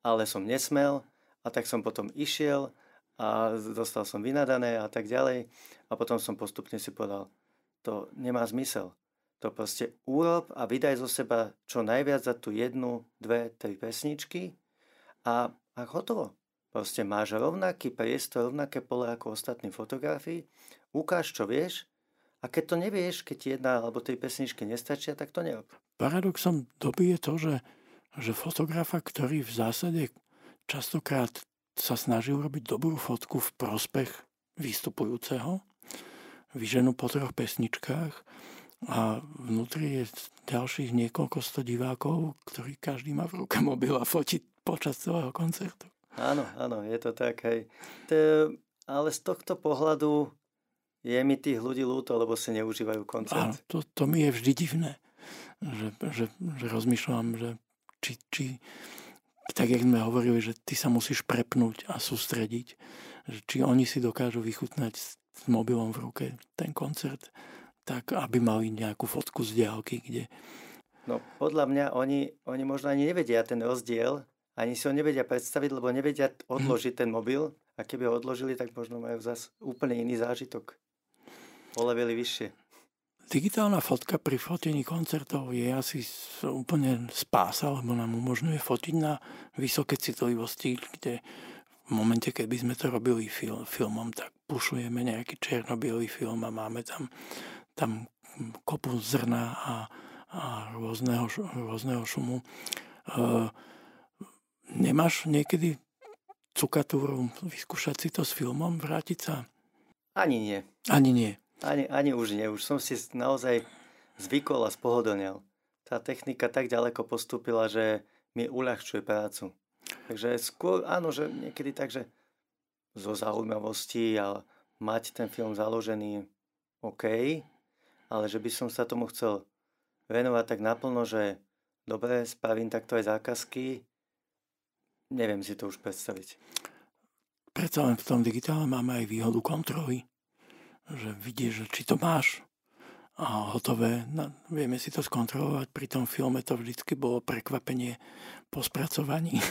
[0.00, 1.02] ale som nesmel
[1.42, 2.72] a tak som potom išiel
[3.18, 5.50] a dostal som vynadané a tak ďalej
[5.90, 7.26] a potom som postupne si povedal,
[7.82, 8.94] to nemá zmysel.
[9.38, 14.58] To proste urob a vydaj zo seba čo najviac za tú jednu, dve, tri pesničky
[15.22, 16.34] a, a hotovo.
[16.68, 20.44] Proste máš rovnaký priestor, rovnaké pole ako ostatní fotografii,
[20.90, 21.86] ukáž, čo vieš
[22.42, 25.66] a keď to nevieš, keď jedna alebo tri pesničky nestačia, tak to nerob.
[25.98, 27.54] Paradoxom doby je to, že,
[28.18, 30.02] že fotografa, ktorý v zásade
[30.70, 31.34] častokrát
[31.74, 34.10] sa snaží urobiť dobrú fotku v prospech
[34.58, 35.62] vystupujúceho,
[36.54, 38.14] vyženú po troch pesničkách,
[38.86, 40.14] a vnútri je
[40.46, 45.90] ďalších niekoľko sto divákov, ktorí každý má v ruke mobil a fotí počas celého koncertu.
[46.14, 47.42] Áno, áno, je to tak.
[47.42, 47.66] Hej.
[48.10, 48.54] To,
[48.86, 50.30] ale z tohto pohľadu
[51.02, 53.54] je mi tých ľudí ľúto, lebo si neužívajú koncert.
[53.54, 54.92] Áno, to, to mi je vždy divné,
[55.62, 57.50] že, že, že rozmýšľam, že
[58.02, 58.44] či, či
[59.54, 62.66] tak, jak sme hovorili, že ty sa musíš prepnúť a sústrediť,
[63.30, 66.26] že či oni si dokážu vychutnať s, s mobilom v ruke
[66.58, 67.30] ten koncert,
[67.88, 70.28] tak aby mali nejakú fotku z diálky, kde...
[71.08, 74.28] No podľa mňa oni, oni možno ani nevedia ten rozdiel,
[74.60, 77.48] ani si ho nevedia predstaviť, lebo nevedia odložiť ten mobil
[77.78, 80.76] a keby ho odložili, tak možno majú zase úplne iný zážitok.
[81.80, 82.52] Olevili vyššie.
[83.28, 86.00] Digitálna fotka pri fotení koncertov je asi
[86.48, 89.20] úplne spása, lebo nám umožňuje fotiť na
[89.60, 91.20] vysoké citlivosti, kde
[91.88, 96.52] v momente, keď by sme to robili film, filmom, tak pušujeme nejaký černobielý film a
[96.52, 97.12] máme tam
[97.78, 98.10] tam
[98.66, 99.74] kopu zrna a,
[100.34, 100.42] a
[100.74, 102.42] rôzneho, rôzneho šumu.
[102.42, 102.44] E,
[104.74, 105.78] nemáš niekedy
[106.58, 109.46] cukatúru vyskúšať si to s filmom, vrátiť sa?
[110.18, 110.58] Ani nie.
[110.90, 111.32] Ani nie.
[111.62, 112.50] Ani, ani už nie.
[112.50, 113.62] Už som si naozaj
[114.18, 115.38] zvykol a spohodlnil.
[115.86, 118.02] Tá technika tak ďaleko postúpila, že
[118.34, 119.54] mi uľahčuje prácu.
[120.10, 122.10] Takže skôr, áno, že niekedy tak, že
[122.98, 124.42] zo zaujímavosti a
[124.82, 126.26] mať ten film založený
[126.82, 127.04] OK,
[128.08, 129.44] ale že by som sa tomu chcel
[130.08, 131.36] venovať tak naplno, že
[131.84, 133.84] dobre, spravím takto aj zákazky,
[135.12, 136.36] neviem si to už predstaviť.
[137.52, 140.04] Predsa len v tom digitále máme aj výhodu kontroly,
[140.88, 142.44] že vidíš, že či to máš
[143.18, 145.74] a hotové, no, vieme si to skontrolovať.
[145.74, 147.98] Pri tom filme to vždycky bolo prekvapenie
[148.46, 149.42] po spracovaní.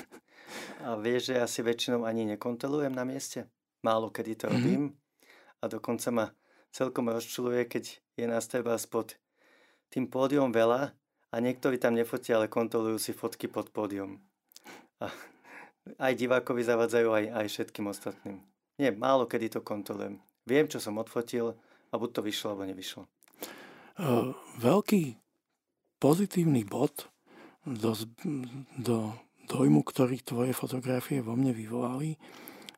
[0.87, 3.51] A vieš, že ja si väčšinou ani nekontrolujem na mieste.
[3.83, 4.53] Málo kedy to mhm.
[4.55, 4.83] robím.
[4.87, 5.59] Mm-hmm.
[5.59, 6.25] A dokonca ma
[6.71, 9.13] celkom rozčuluje, keď je nás treba spod
[9.93, 10.91] tým pódium veľa
[11.31, 14.19] a niektorí tam nefotia, ale kontrolujú si fotky pod pódium.
[14.99, 15.13] A
[16.01, 18.41] aj divákovi zavadzajú, aj, aj všetkým ostatným.
[18.81, 20.19] Nie, málo kedy to kontrolujem.
[20.43, 21.55] Viem, čo som odfotil
[21.91, 23.03] a buď to vyšlo, alebo nevyšlo.
[23.97, 25.17] Uh, veľký
[25.97, 27.09] pozitívny bod
[27.65, 27.97] do,
[28.77, 29.17] do
[29.49, 32.19] dojmu, ktorý tvoje fotografie vo mne vyvolali,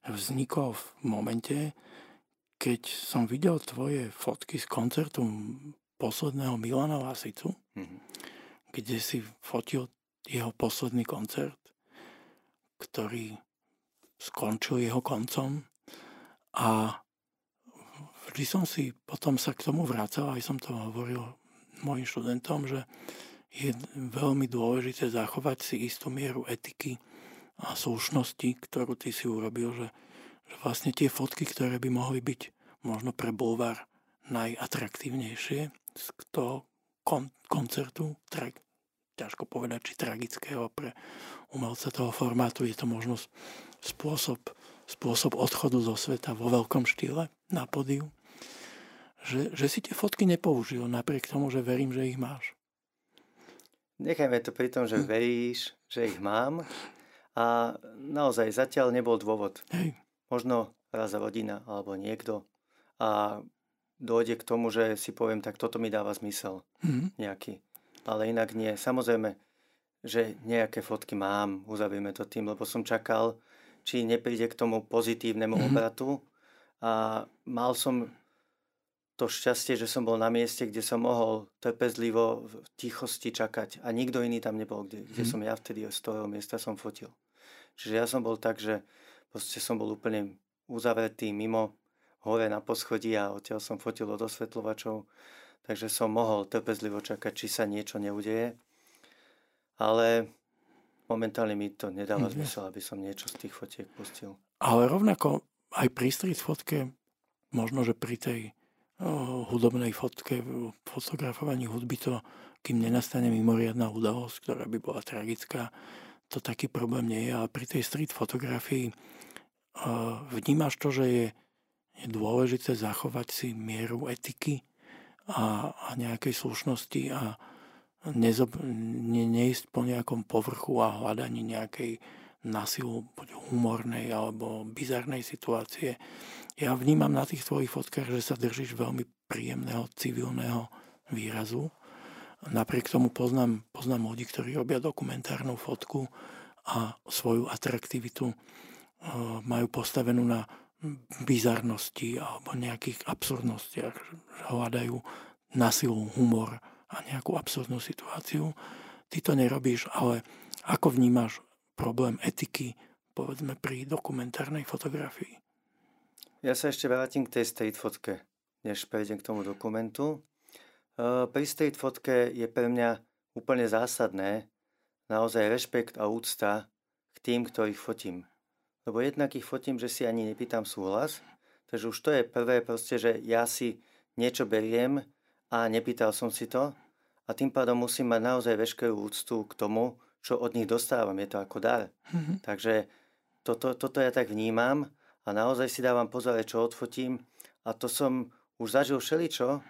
[0.08, 1.76] vznikol v momente,
[2.60, 5.24] keď som videl tvoje fotky z koncertu
[5.96, 8.00] posledného Milana Lasicu, mm-hmm.
[8.76, 9.88] kde si fotil
[10.28, 11.56] jeho posledný koncert,
[12.84, 13.40] ktorý
[14.20, 15.64] skončil jeho koncom
[16.60, 17.00] a
[18.28, 21.40] vždy som si potom sa k tomu vracal, aj som to hovoril
[21.88, 22.84] mojim študentom, že
[23.50, 27.00] je veľmi dôležité zachovať si istú mieru etiky
[27.64, 29.88] a slušnosti, ktorú ty si urobil, že
[30.50, 32.42] že vlastne tie fotky, ktoré by mohli byť
[32.82, 33.86] možno pre Bulvar
[34.34, 35.62] najatraktívnejšie
[35.94, 36.66] z toho
[37.06, 38.54] kon- koncertu, tra-
[39.18, 40.96] ťažko povedať, či tragického pre
[41.54, 43.20] umelca toho formátu, je to možno
[43.84, 44.40] spôsob,
[44.88, 48.10] spôsob odchodu zo sveta vo veľkom štýle na podiu.
[49.20, 52.56] Že, že si tie fotky nepoužil, napriek tomu, že verím, že ich máš.
[54.00, 55.06] Nechajme to pri tom, že hm.
[55.06, 56.64] veríš, že ich mám
[57.36, 59.60] a naozaj zatiaľ nebol dôvod.
[59.76, 62.46] Hej možno raz rodina alebo niekto
[62.98, 63.42] a
[64.00, 67.20] dojde k tomu, že si poviem, tak toto mi dáva zmysel mm-hmm.
[67.20, 67.60] nejaký.
[68.08, 68.74] Ale inak nie.
[68.80, 69.36] Samozrejme,
[70.02, 73.36] že nejaké fotky mám, uzavieme to tým, lebo som čakal,
[73.84, 75.70] či nepríde k tomu pozitívnemu mm-hmm.
[75.76, 76.24] obratu
[76.80, 78.08] a mal som
[79.20, 83.92] to šťastie, že som bol na mieste, kde som mohol trpezlivo v tichosti čakať a
[83.92, 85.28] nikto iný tam nebol, kde, kde mm-hmm.
[85.28, 87.12] som ja vtedy z toho miesta som fotil.
[87.76, 88.80] Čiže ja som bol tak, že
[89.30, 90.38] Proste som bol úplne
[90.70, 91.78] uzavretý mimo
[92.26, 95.06] hore na poschodí a odtiaľ som fotil od osvetľovačov,
[95.64, 98.58] takže som mohol trpezlivo čakať, či sa niečo neudeje.
[99.80, 100.28] Ale
[101.08, 104.36] momentálne mi to nedáva mm, zmysel, aby som niečo z tých fotiek pustil.
[104.60, 105.42] Ale rovnako
[105.74, 106.92] aj pri street fotke,
[107.56, 108.40] možno, že pri tej
[109.00, 110.44] oh, hudobnej fotke,
[110.84, 112.20] fotografovaní hudby to,
[112.60, 115.72] kým nenastane mimoriadná udalosť, ktorá by bola tragická,
[116.30, 121.28] to taký problém nie je, ale pri tej street fotografii uh, vnímaš to, že je,
[122.00, 124.62] je dôležité zachovať si mieru etiky
[125.26, 127.38] a, a nejakej slušnosti a
[128.14, 132.00] nezob, ne, neísť po nejakom povrchu a hľadaní nejakej
[132.48, 136.00] nasilu, buď humornej alebo bizarnej situácie.
[136.56, 140.72] Ja vnímam na tých tvojich fotkách, že sa držíš veľmi príjemného civilného
[141.12, 141.68] výrazu
[142.48, 146.08] Napriek tomu poznám, poznám ľudí, ktorí robia dokumentárnu fotku
[146.72, 148.36] a svoju atraktivitu e,
[149.44, 150.48] majú postavenú na
[151.28, 153.96] bizarnosti alebo nejakých absurdnostiach.
[154.48, 154.96] Hľadajú
[155.60, 158.56] na silu humor a nejakú absurdnú situáciu.
[159.12, 160.24] Ty to nerobíš, ale
[160.64, 161.44] ako vnímaš
[161.76, 162.80] problém etiky,
[163.12, 165.36] povedzme, pri dokumentárnej fotografii?
[166.40, 168.24] Ja sa ešte vrátim k tej street fotke,
[168.64, 170.24] než prejdem k tomu dokumentu.
[171.32, 173.00] Pri street fotke je pre mňa
[173.40, 174.52] úplne zásadné
[175.08, 176.68] naozaj rešpekt a úcta
[177.16, 178.28] k tým, ktorých fotím.
[178.84, 181.24] Lebo jednak ich fotím, že si ani nepýtam súhlas,
[181.72, 183.80] takže už to je prvé proste, že ja si
[184.20, 185.00] niečo beriem
[185.48, 186.76] a nepýtal som si to
[187.24, 191.16] a tým pádom musím mať naozaj veškerú úctu k tomu, čo od nich dostávam.
[191.16, 191.88] Je to ako dar.
[192.12, 192.44] Mm-hmm.
[192.44, 192.92] Takže
[193.48, 194.92] toto, toto ja tak vnímam
[195.24, 197.24] a naozaj si dávam pozor, čo odfotím
[197.64, 199.64] a to som už zažil všeličo,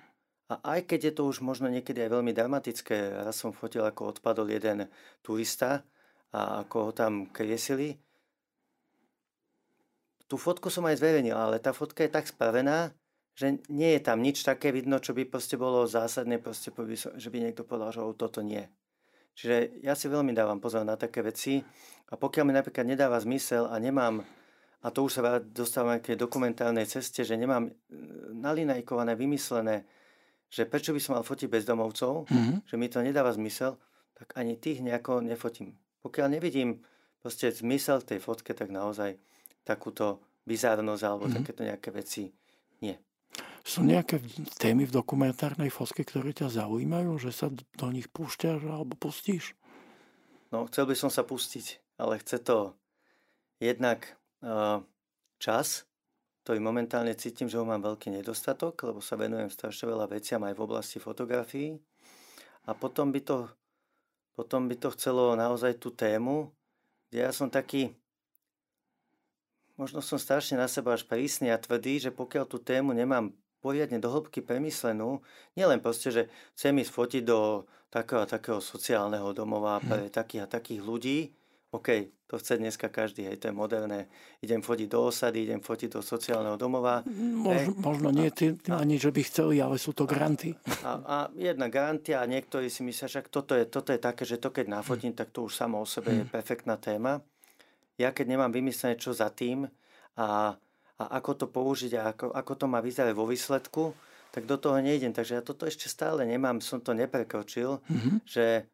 [0.50, 4.18] a aj keď je to už možno niekedy aj veľmi dramatické, raz som fotil, ako
[4.18, 4.90] odpadol jeden
[5.22, 5.86] turista
[6.34, 8.02] a ako ho tam kriesili,
[10.30, 12.94] tú fotku som aj zverejnil, ale tá fotka je tak spravená,
[13.34, 16.70] že nie je tam nič také vidno, čo by proste bolo zásadné, proste,
[17.18, 18.62] že by niekto povedal, že toto nie.
[19.34, 21.64] Čiže ja si veľmi dávam pozor na také veci
[22.12, 24.22] a pokiaľ mi napríklad nedáva zmysel a nemám,
[24.84, 27.72] a to už sa dostávam k dokumentárnej ceste, že nemám e,
[28.36, 29.88] nalinajkované, vymyslené
[30.50, 32.58] že prečo by som mal fotiť bezdomovcov, mm-hmm.
[32.66, 33.78] že mi to nedáva zmysel,
[34.18, 35.78] tak ani tých nejako nefotím.
[36.02, 36.82] Pokiaľ nevidím
[37.22, 39.16] proste zmysel tej fotke, tak naozaj
[39.64, 41.38] takúto bizárnosť alebo mm-hmm.
[41.38, 42.24] takéto nejaké veci
[42.82, 42.98] nie.
[43.62, 44.18] Sú nejaké
[44.58, 49.54] témy v dokumentárnej fotke, ktoré ťa zaujímajú, že sa do nich púšťaš alebo pustíš?
[50.50, 52.74] No, chcel by som sa pustiť, ale chce to
[53.62, 54.82] jednak uh,
[55.38, 55.86] čas,
[56.50, 60.58] ktorý momentálne cítim, že ho mám veľký nedostatok, lebo sa venujem strašne veľa veciam aj
[60.58, 61.78] v oblasti fotografií.
[62.66, 63.46] A potom by to,
[64.34, 66.50] potom by to chcelo naozaj tú tému,
[67.14, 67.94] kde ja som taký,
[69.78, 73.30] možno som strašne na seba až prísny a tvrdý, že pokiaľ tú tému nemám
[73.62, 75.22] poriadne do hĺbky premyslenú,
[75.54, 80.82] nielen proste, že chcem ísť fotiť do takého takého sociálneho domova pre takých a takých
[80.82, 81.30] ľudí,
[81.70, 81.90] OK,
[82.26, 84.10] to chce dneska každý, hej, to je moderné.
[84.42, 87.06] Idem fotiť do osady, idem fotiť do sociálneho domova.
[87.14, 90.58] Mož, možno nie ty, a, ani, že by chceli, ale sú to granty.
[90.82, 94.42] A, a jedna garantia a niektorí si myslia, že toto je, toto je také, že
[94.42, 96.34] to keď nafotím, tak to už samo o sebe je hm.
[96.34, 97.22] perfektná téma.
[98.02, 99.70] Ja keď nemám vymyslené, čo za tým
[100.18, 100.58] a,
[100.98, 103.94] a ako to použiť a ako, ako to má vyzerať vo výsledku,
[104.34, 105.14] tak do toho nejdem.
[105.14, 108.26] Takže ja toto ešte stále nemám, som to neprekročil, mm-hmm.
[108.26, 108.66] že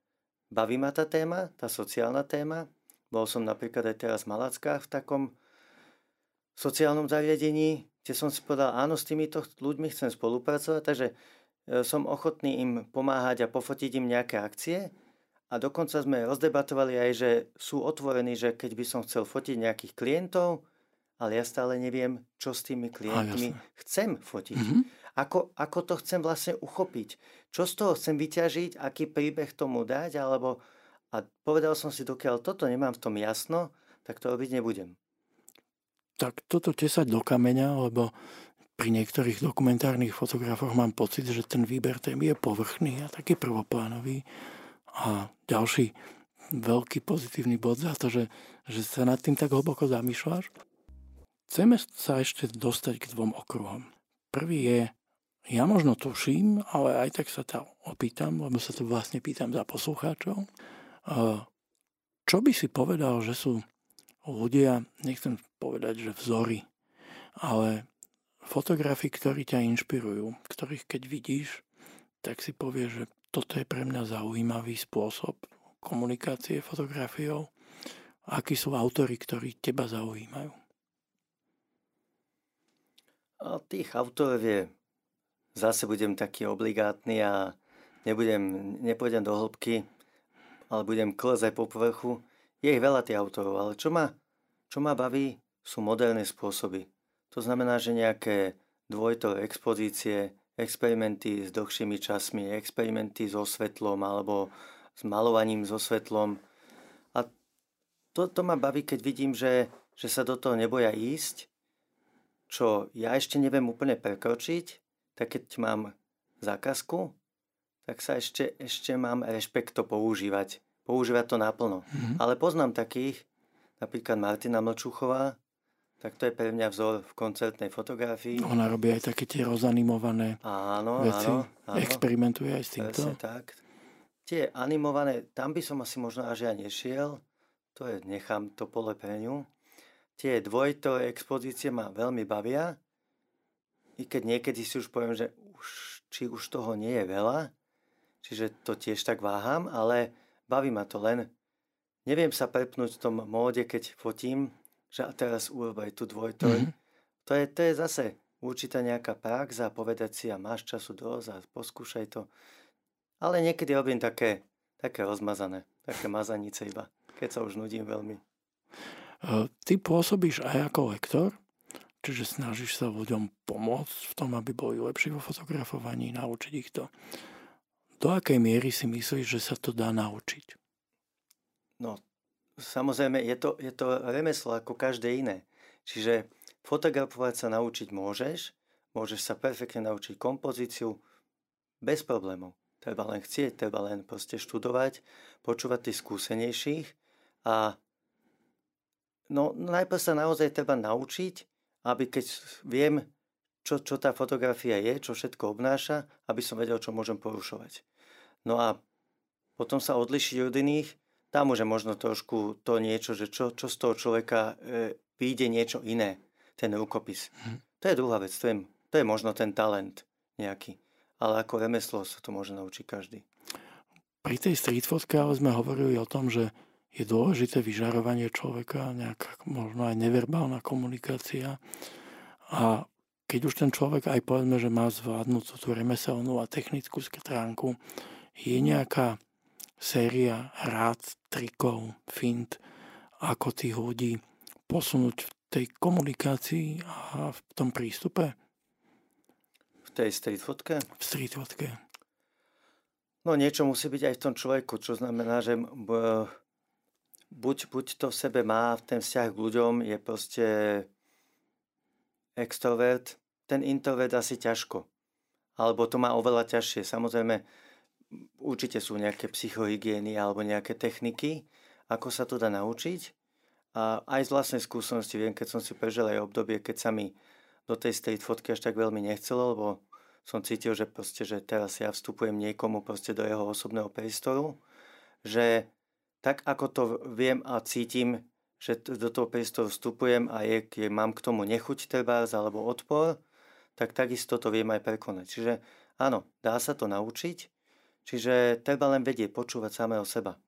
[0.51, 2.67] baví ma tá téma, tá sociálna téma,
[3.15, 5.23] bol som napríklad aj teraz v Malackách v takom
[6.59, 11.13] sociálnom zariadení, kde som si povedal, áno, s týmito ľuďmi chcem spolupracovať, takže e,
[11.87, 14.91] som ochotný im pomáhať a pofotiť im nejaké akcie.
[15.47, 19.93] A dokonca sme rozdebatovali aj, že sú otvorení, že keď by som chcel fotiť nejakých
[19.95, 20.67] klientov,
[21.15, 24.59] ale ja stále neviem, čo s tými klientmi a, chcem fotiť.
[24.59, 24.81] Mm-hmm.
[25.15, 27.15] Ako, ako to chcem vlastne uchopiť.
[27.55, 30.59] Čo z toho chcem vyťažiť, aký príbeh tomu dať, alebo
[31.15, 33.71] a povedal som si, dokiaľ toto nemám v tom jasno,
[34.03, 34.99] tak to robiť nebudem.
[36.19, 38.11] Tak toto tesať do kameňa, lebo
[38.75, 44.27] pri niektorých dokumentárnych fotografoch mám pocit, že ten výber témy je povrchný a taký prvoplánový.
[44.99, 45.95] A ďalší
[46.51, 48.27] veľký pozitívny bod za to, že,
[48.67, 50.51] že sa nad tým tak hlboko zamýšľaš.
[51.47, 53.87] Chceme sa ešte dostať k dvom okruhom.
[54.31, 54.81] Prvý je,
[55.55, 59.63] ja možno tuším, ale aj tak sa to opýtam, lebo sa to vlastne pýtam za
[59.63, 60.43] poslucháčov.
[62.25, 63.61] Čo by si povedal, že sú
[64.25, 66.65] ľudia, nechcem povedať, že vzory,
[67.37, 67.85] ale
[68.41, 71.61] fotografy, ktorí ťa inšpirujú, ktorých keď vidíš,
[72.25, 75.37] tak si povieš, že toto je pre mňa zaujímavý spôsob
[75.77, 77.53] komunikácie fotografiou.
[78.25, 80.49] Akí sú autory, ktorí teba zaujímajú?
[83.45, 84.65] A tých autorov je,
[85.53, 87.53] zase budem taký obligátny a
[88.09, 89.85] nebudem, nepôjdem do hĺbky
[90.69, 92.21] ale budem klesať po povrchu.
[92.61, 94.09] Je ich veľa tých autorov, ale čo ma,
[94.69, 96.85] čo ma baví, sú moderné spôsoby.
[97.33, 98.55] To znamená, že nejaké
[98.87, 104.47] dvojto expozície, experimenty s dlhšími časmi, experimenty so svetlom alebo
[104.95, 106.39] s malovaním so svetlom.
[107.11, 107.27] A
[108.15, 109.67] to, to ma baví, keď vidím, že,
[109.99, 111.51] že sa do toho neboja ísť,
[112.47, 114.79] čo ja ešte neviem úplne prekročiť,
[115.19, 115.81] tak keď mám
[116.39, 117.11] zákazku,
[117.85, 120.59] tak sa ešte, ešte mám rešpekt to používať.
[120.85, 121.81] Používať to naplno.
[121.85, 122.17] Mm-hmm.
[122.21, 123.25] Ale poznám takých,
[123.81, 125.37] napríklad Martina Mlčuchová,
[126.01, 128.37] tak to je pre mňa vzor v koncertnej fotografii.
[128.45, 131.29] Ona robí aj také tie rozanimované áno, veci.
[131.29, 131.77] Áno, áno.
[131.81, 133.01] Experimentuje aj s týmto.
[133.01, 133.57] Presne tak.
[134.25, 137.17] Tie animované, tam by som asi možno až ja nešiel.
[137.77, 139.45] To je, nechám to pole pre ňu.
[140.13, 142.77] Tie dvojto expozície ma veľmi bavia.
[143.97, 145.67] I keď niekedy si už poviem, že už,
[146.13, 147.49] či už toho nie je veľa,
[148.25, 150.09] čiže to tiež tak váham, ale
[150.49, 151.29] baví ma to len.
[152.09, 154.49] Neviem sa prepnúť v tom móde, keď fotím,
[154.89, 156.65] že a teraz urobaj tu dvojtoj.
[156.65, 156.73] Mm-hmm.
[157.29, 158.05] To, je, to je zase
[158.41, 162.21] určitá nejaká prax a povedať si a máš času dosť a poskúšaj to.
[163.21, 164.45] Ale niekedy robím také,
[164.77, 166.85] také rozmazané, také mazanice iba,
[167.17, 168.21] keď sa už nudím veľmi.
[169.65, 171.29] Ty pôsobíš aj ako lektor,
[172.05, 176.85] čiže snažíš sa ľuďom pomôcť v tom, aby boli lepší vo fotografovaní, naučiť ich to.
[177.99, 180.59] Do akej miery si myslíš, že sa to dá naučiť?
[181.79, 181.99] No,
[182.59, 185.37] samozrejme, je to, je to remeslo ako každé iné.
[185.85, 186.27] Čiže
[186.65, 188.55] fotografovať sa naučiť môžeš,
[188.97, 190.97] môžeš sa perfektne naučiť kompozíciu
[191.83, 192.57] bez problémov.
[192.81, 195.01] Treba len chcieť, treba len proste študovať,
[195.45, 196.87] počúvať tých skúsenejších
[197.45, 197.77] a
[199.29, 201.35] no, najprv sa naozaj treba naučiť,
[201.85, 202.25] aby keď
[202.65, 203.05] viem,
[203.65, 207.81] čo, čo tá fotografia je, čo všetko obnáša, aby som vedel, čo môžem porušovať.
[208.45, 208.77] No a
[209.57, 210.89] potom sa odlišiť od iných,
[211.33, 215.81] tam môže možno trošku to niečo, že čo, čo z toho človeka e, vyjde niečo
[215.81, 216.21] iné,
[216.53, 217.33] ten rukopis.
[217.43, 217.57] Hm.
[217.81, 218.55] To je druhá vec, to je,
[218.93, 220.05] to je možno ten talent
[220.37, 220.77] nejaký.
[221.17, 223.19] Ale ako remeslo sa to môže naučiť každý.
[224.21, 226.53] Pri tej street fotke ale sme hovorili o tom, že
[226.95, 231.59] je dôležité vyžarovanie človeka, nejaká možno aj neverbálna komunikácia.
[232.55, 232.87] A
[233.25, 237.73] keď už ten človek aj povedzme, že má zvládnutú tú remeselnú a technickú stránku,
[238.37, 239.17] je nejaká
[239.81, 242.61] séria rád, trikov, fint,
[243.21, 244.11] ako tých ľudí
[244.69, 248.37] posunúť v tej komunikácii a v tom prístupe?
[249.85, 250.75] V tej street fotke?
[250.81, 251.69] V street fotke.
[253.25, 255.57] No niečo musí byť aj v tom človeku, čo znamená, že
[257.33, 260.47] buď, buď to v sebe má, v ten vzťah k ľuďom je proste
[262.35, 263.15] extrovert,
[263.47, 264.83] ten introvert asi ťažko.
[265.55, 266.83] Alebo to má oveľa ťažšie.
[266.83, 267.41] Samozrejme,
[268.43, 271.47] určite sú nejaké psychohygieny alebo nejaké techniky,
[271.87, 273.15] ako sa to dá naučiť.
[273.75, 277.11] A aj z vlastnej skúsenosti viem, keď som si prežil aj obdobie, keď sa mi
[277.67, 279.67] do tej street fotky až tak veľmi nechcelo, lebo
[280.25, 284.57] som cítil, že, proste, že teraz ja vstupujem niekomu proste do jeho osobného priestoru,
[285.21, 285.69] že
[286.25, 286.83] tak ako to
[287.13, 288.25] viem a cítim,
[288.65, 293.21] že do toho priestoru vstupujem a je, je, mám k tomu nechuť trebárs alebo odpor,
[293.77, 295.25] tak takisto to viem aj prekonať.
[295.29, 295.53] Čiže
[296.01, 297.37] áno, dá sa to naučiť,
[298.09, 300.41] čiže treba len vedieť počúvať samého seba.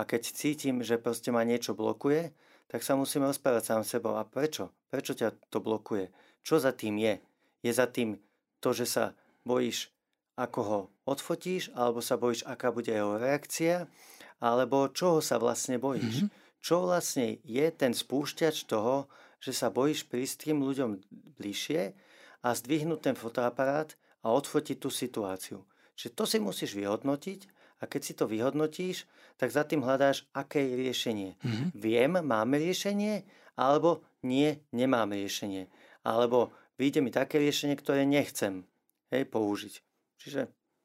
[0.00, 2.32] A keď cítim, že proste ma niečo blokuje,
[2.72, 4.16] tak sa musím rozprávať sám sebou.
[4.16, 4.72] A prečo?
[4.88, 6.08] Prečo ťa to blokuje?
[6.40, 7.20] Čo za tým je?
[7.60, 8.16] Je za tým
[8.64, 9.04] to, že sa
[9.44, 9.92] bojíš,
[10.40, 13.90] ako ho odfotíš, alebo sa bojíš, aká bude jeho reakcia,
[14.38, 16.24] alebo čoho sa vlastne bojíš?
[16.24, 16.47] Mm-hmm.
[16.58, 19.06] Čo vlastne je ten spúšťač toho,
[19.38, 20.98] že sa bojíš prísť tým ľuďom
[21.38, 21.94] bližšie
[22.42, 23.94] a zdvihnúť ten fotoaparát
[24.26, 25.62] a odfotiť tú situáciu.
[25.94, 27.40] Čiže to si musíš vyhodnotiť
[27.78, 29.06] a keď si to vyhodnotíš,
[29.38, 31.30] tak za tým hľadáš, aké je riešenie.
[31.38, 31.68] Mm-hmm.
[31.78, 33.22] Viem, máme riešenie,
[33.54, 35.70] alebo nie, nemáme riešenie.
[36.02, 38.66] Alebo vyjde mi také riešenie, ktoré nechcem
[39.14, 39.74] hej, použiť.
[40.18, 40.40] Čiže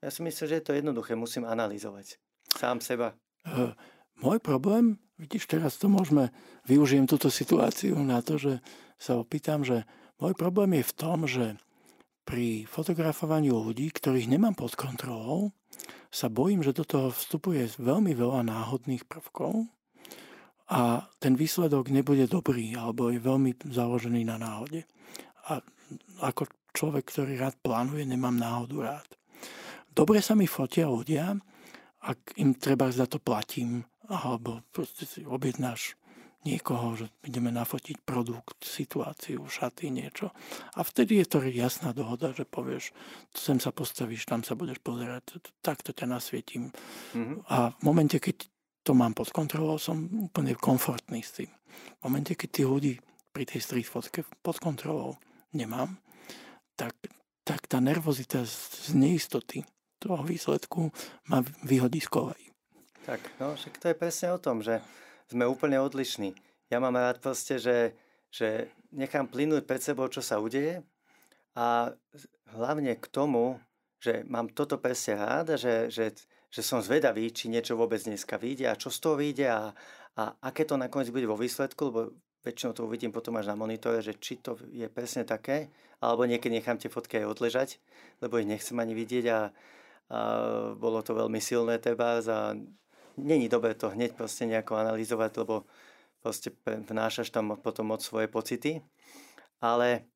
[0.06, 2.22] ja si myslím, že je to jednoduché, musím analyzovať
[2.54, 3.18] sám seba.
[3.46, 3.74] Uh,
[4.22, 6.34] môj problém, vidíš, teraz to môžeme,
[6.66, 8.54] využijem túto situáciu na to, že
[8.98, 9.86] sa opýtam, že
[10.18, 11.60] môj problém je v tom, že
[12.24, 15.52] pri fotografovaní ľudí, ktorých nemám pod kontrolou,
[16.14, 19.66] sa bojím, že do toho vstupuje veľmi veľa náhodných prvkov
[20.70, 24.86] a ten výsledok nebude dobrý alebo je veľmi založený na náhode.
[25.50, 25.60] A
[26.24, 29.10] ako človek, ktorý rád plánuje, nemám náhodu rád.
[29.92, 31.38] Dobre sa mi fotia ľudia,
[32.04, 35.96] ak im treba za to platím, alebo proste si objednáš
[36.44, 40.36] niekoho, že ideme nafotiť produkt, situáciu, šaty, niečo.
[40.76, 42.92] A vtedy je to jasná dohoda, že povieš,
[43.32, 46.76] sem sa postavíš, tam sa budeš pozerať, takto ťa nasvietím.
[47.16, 47.48] Mm-hmm.
[47.48, 48.52] A v momente, keď
[48.84, 51.52] to mám pod kontrolou, som úplne komfortný s tým.
[52.04, 52.94] V momente, keď tých ľudí
[53.32, 55.16] pri tej street fotke pod kontrolou
[55.56, 55.96] nemám,
[56.76, 56.92] tak,
[57.48, 59.64] tak tá nervozita z neistoty
[60.04, 60.92] toho výsledku
[61.32, 62.53] ma vyhodí z kolej.
[63.04, 64.80] Tak, no, však to je presne o tom, že
[65.28, 66.32] sme úplne odlišní.
[66.72, 68.00] Ja mám rád proste, že,
[68.32, 70.88] že nechám plynúť pred sebou, čo sa udeje
[71.52, 71.92] a
[72.56, 73.60] hlavne k tomu,
[74.00, 76.16] že mám toto presne rád a že, že,
[76.48, 79.76] že som zvedavý, či niečo vôbec dneska vyjde a čo z toho vyjde a,
[80.16, 82.16] a aké to nakoniec bude vo výsledku, lebo
[82.48, 85.68] väčšinou to uvidím potom až na monitore, že či to je presne také,
[86.00, 87.70] alebo niekedy nechám tie fotky aj odležať,
[88.24, 89.40] lebo ich nechcem ani vidieť a, a
[90.80, 92.56] bolo to veľmi silné teba a
[93.18, 95.66] není dobré to hneď proste nejako analyzovať, lebo
[96.24, 98.82] proste vnášaš tam potom od svoje pocity.
[99.64, 100.08] Ale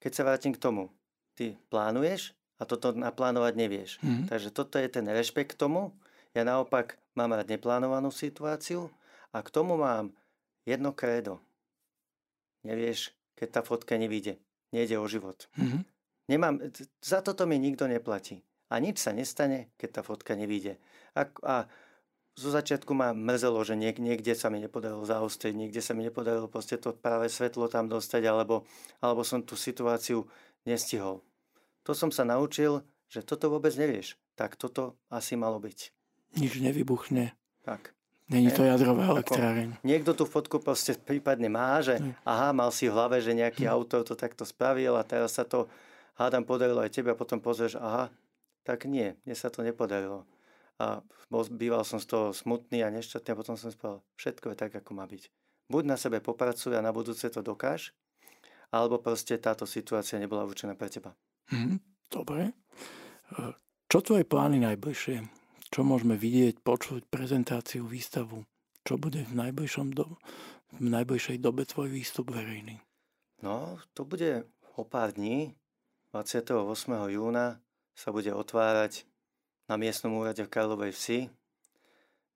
[0.00, 0.88] keď sa vrátim k tomu,
[1.36, 3.90] ty plánuješ a toto naplánovať nevieš.
[4.00, 4.26] Mm-hmm.
[4.28, 5.96] Takže toto je ten rešpekt k tomu.
[6.36, 8.92] Ja naopak mám rád neplánovanú situáciu
[9.32, 10.12] a k tomu mám
[10.68, 11.40] jedno krédo.
[12.60, 14.36] Nevieš, keď tá fotka nevíde.
[14.70, 15.48] Nejde o život.
[15.56, 15.82] Mm-hmm.
[16.30, 16.54] Nemám,
[17.02, 18.44] za toto mi nikto neplatí.
[18.70, 20.78] A nič sa nestane, keď tá fotka nevíde.
[21.18, 21.54] A, a
[22.40, 26.48] zo začiatku ma mrzelo, že niek- niekde sa mi nepodarilo zaostriť, niekde sa mi nepodarilo
[26.48, 28.64] proste to práve svetlo tam dostať, alebo,
[29.04, 30.24] alebo som tú situáciu
[30.64, 31.20] nestihol.
[31.84, 32.80] To som sa naučil,
[33.12, 34.16] že toto vôbec nevieš.
[34.40, 35.92] Tak toto asi malo byť.
[36.40, 37.36] Nič nevybuchne.
[37.68, 37.92] Tak.
[38.30, 39.82] Není to jadrová elektráreň.
[39.82, 43.72] Niekto tú fotku proste prípadne má, že aha, mal si v hlave, že nejaký hm.
[43.74, 45.66] autor to takto spravil a teraz sa to
[46.14, 48.08] hádam podarilo aj tebe a potom pozrieš, aha,
[48.62, 50.24] tak nie, mne sa to nepodarilo
[50.80, 54.56] a bol, býval som z toho smutný a nešťastný a potom som spal, všetko je
[54.56, 55.28] tak, ako má byť.
[55.68, 57.92] Buď na sebe popracuj a na budúce to dokáž,
[58.72, 61.12] alebo proste táto situácia nebola určená pre teba.
[61.52, 61.78] Mm,
[62.08, 62.56] dobre.
[63.90, 65.26] Čo tvoje plány najbližšie?
[65.70, 68.42] Čo môžeme vidieť, počuť, prezentáciu, výstavu?
[68.82, 70.18] Čo bude v, najbližšom do,
[70.74, 72.80] v najbližšej dobe tvoj výstup verejný?
[73.44, 75.54] No, to bude o pár dní.
[76.10, 76.66] 28.
[77.14, 77.62] júna
[77.94, 79.09] sa bude otvárať
[79.70, 81.18] na miestnom úrade v Karlovej vsi.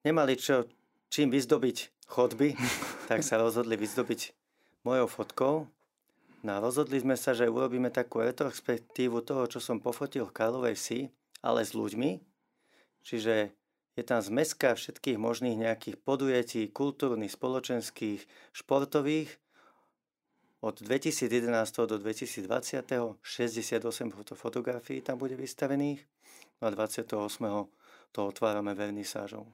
[0.06, 0.70] Nemali čo,
[1.10, 2.54] čím vyzdobiť chodby,
[3.10, 4.30] tak sa rozhodli vyzdobiť
[4.86, 5.54] mojou fotkou.
[6.46, 10.78] No a rozhodli sme sa, že urobíme takú retrospektívu toho, čo som pofotil v Karlovej
[10.78, 11.00] vsi,
[11.42, 12.22] ale s ľuďmi.
[13.02, 13.50] Čiže
[13.98, 18.22] je tam zmeska všetkých možných nejakých podujatí, kultúrnych, spoločenských,
[18.54, 19.34] športových.
[20.60, 21.50] Od 2011.
[21.88, 22.46] do 2020.
[23.24, 26.04] 68 fotografií tam bude vystavených
[26.60, 27.10] a 28.
[28.14, 29.46] to otvárame vernisážou.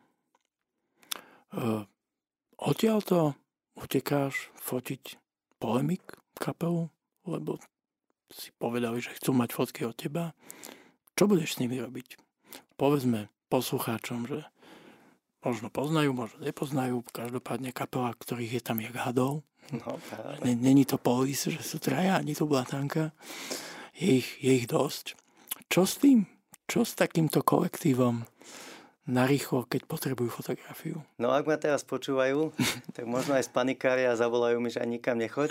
[1.51, 1.83] Uh,
[2.61, 3.21] odtiaľ to
[3.75, 5.17] utekáš fotiť
[5.59, 6.05] polemik
[6.37, 6.93] kapelu,
[7.27, 7.59] lebo
[8.31, 10.37] si povedali, že chcú mať fotky od teba.
[11.19, 12.17] Čo budeš s nimi robiť?
[12.79, 14.47] Povedzme poslucháčom, že
[15.43, 17.03] možno poznajú, možno nepoznajú.
[17.11, 19.43] Každopádne kapela, ktorých je tam jak hadov.
[19.71, 19.99] No,
[20.43, 23.15] Není to polis, že sú traja, ani tu blatanka.
[23.95, 25.15] Je ich, je ich dosť.
[25.71, 26.27] Čo s tým?
[26.71, 28.23] Čo s takýmto kolektívom
[29.11, 31.03] narýchlo, keď potrebujú fotografiu?
[31.19, 32.55] No ak ma teraz počúvajú,
[32.95, 35.51] tak možno aj spanikária a zavolajú mi, že ani nikam nechoď,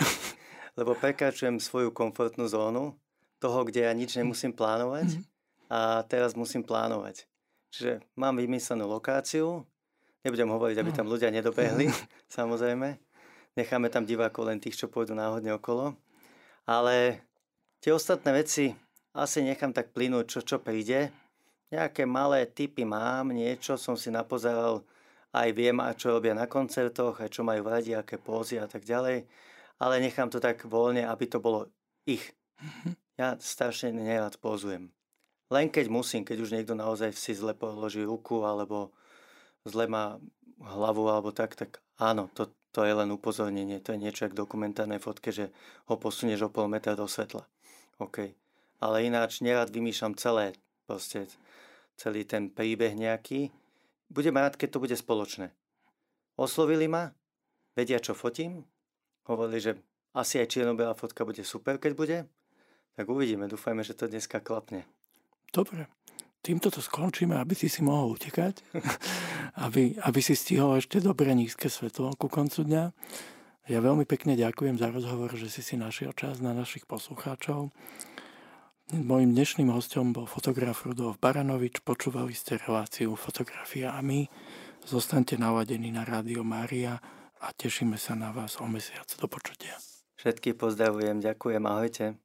[0.80, 2.96] lebo prekračujem svoju komfortnú zónu,
[3.36, 5.22] toho, kde ja nič nemusím plánovať mhm.
[5.68, 7.28] a teraz musím plánovať.
[7.68, 9.68] Čiže mám vymyslenú lokáciu,
[10.24, 11.92] nebudem hovoriť, aby tam ľudia nedobehli,
[12.32, 12.96] samozrejme.
[13.60, 16.00] Necháme tam divákov len tých, čo pôjdu náhodne okolo.
[16.64, 17.20] Ale
[17.84, 18.72] tie ostatné veci
[19.14, 21.10] asi nechám tak plynúť, čo, čo príde.
[21.70, 24.82] Nejaké malé typy mám, niečo som si napozeral,
[25.30, 29.22] aj viem, čo robia na koncertoch, aj čo majú radi, aké pózy a tak ďalej.
[29.78, 31.70] Ale nechám to tak voľne, aby to bolo
[32.06, 32.34] ich.
[33.20, 34.88] Ja strašne nerad pózujem.
[35.50, 38.96] Len keď musím, keď už niekto naozaj si zle položí ruku alebo
[39.68, 40.16] zle má
[40.56, 43.82] hlavu alebo tak, tak áno, to, to je len upozornenie.
[43.84, 45.52] To je niečo ako dokumentárnej fotke, že
[45.90, 47.44] ho posunieš o pol metra do svetla.
[48.00, 48.30] OK.
[48.80, 50.56] Ale ináč nerad vymýšľam celé,
[50.88, 51.28] proste
[52.00, 53.52] celý ten príbeh nejaký.
[54.08, 55.52] Budem rád, keď to bude spoločné.
[56.40, 57.12] Oslovili ma,
[57.76, 58.64] vedia, čo fotím,
[59.28, 59.72] hovorili, že
[60.16, 62.18] asi aj čierno fotka bude super, keď bude,
[62.96, 64.88] tak uvidíme, dúfajme, že to dneska klapne.
[65.52, 65.86] Dobre,
[66.42, 68.64] týmto to skončíme, aby si si mohol utekať,
[69.66, 72.84] aby, aby si stihol ešte dobre nízke svetlo ku koncu dňa.
[73.70, 77.70] Ja veľmi pekne ďakujem za rozhovor, že si si našiel čas na našich poslucháčov.
[78.90, 81.78] Mojím dnešným hostom bol fotograf Rudolf Baranovič.
[81.86, 84.26] Počúvali ste reláciu Fotografia a my.
[84.82, 86.98] Zostaňte naladení na Rádio Mária
[87.38, 89.06] a tešíme sa na vás o mesiac.
[89.14, 89.78] Do počutia.
[90.18, 92.18] Všetky pozdravujem, ďakujem, ahojte.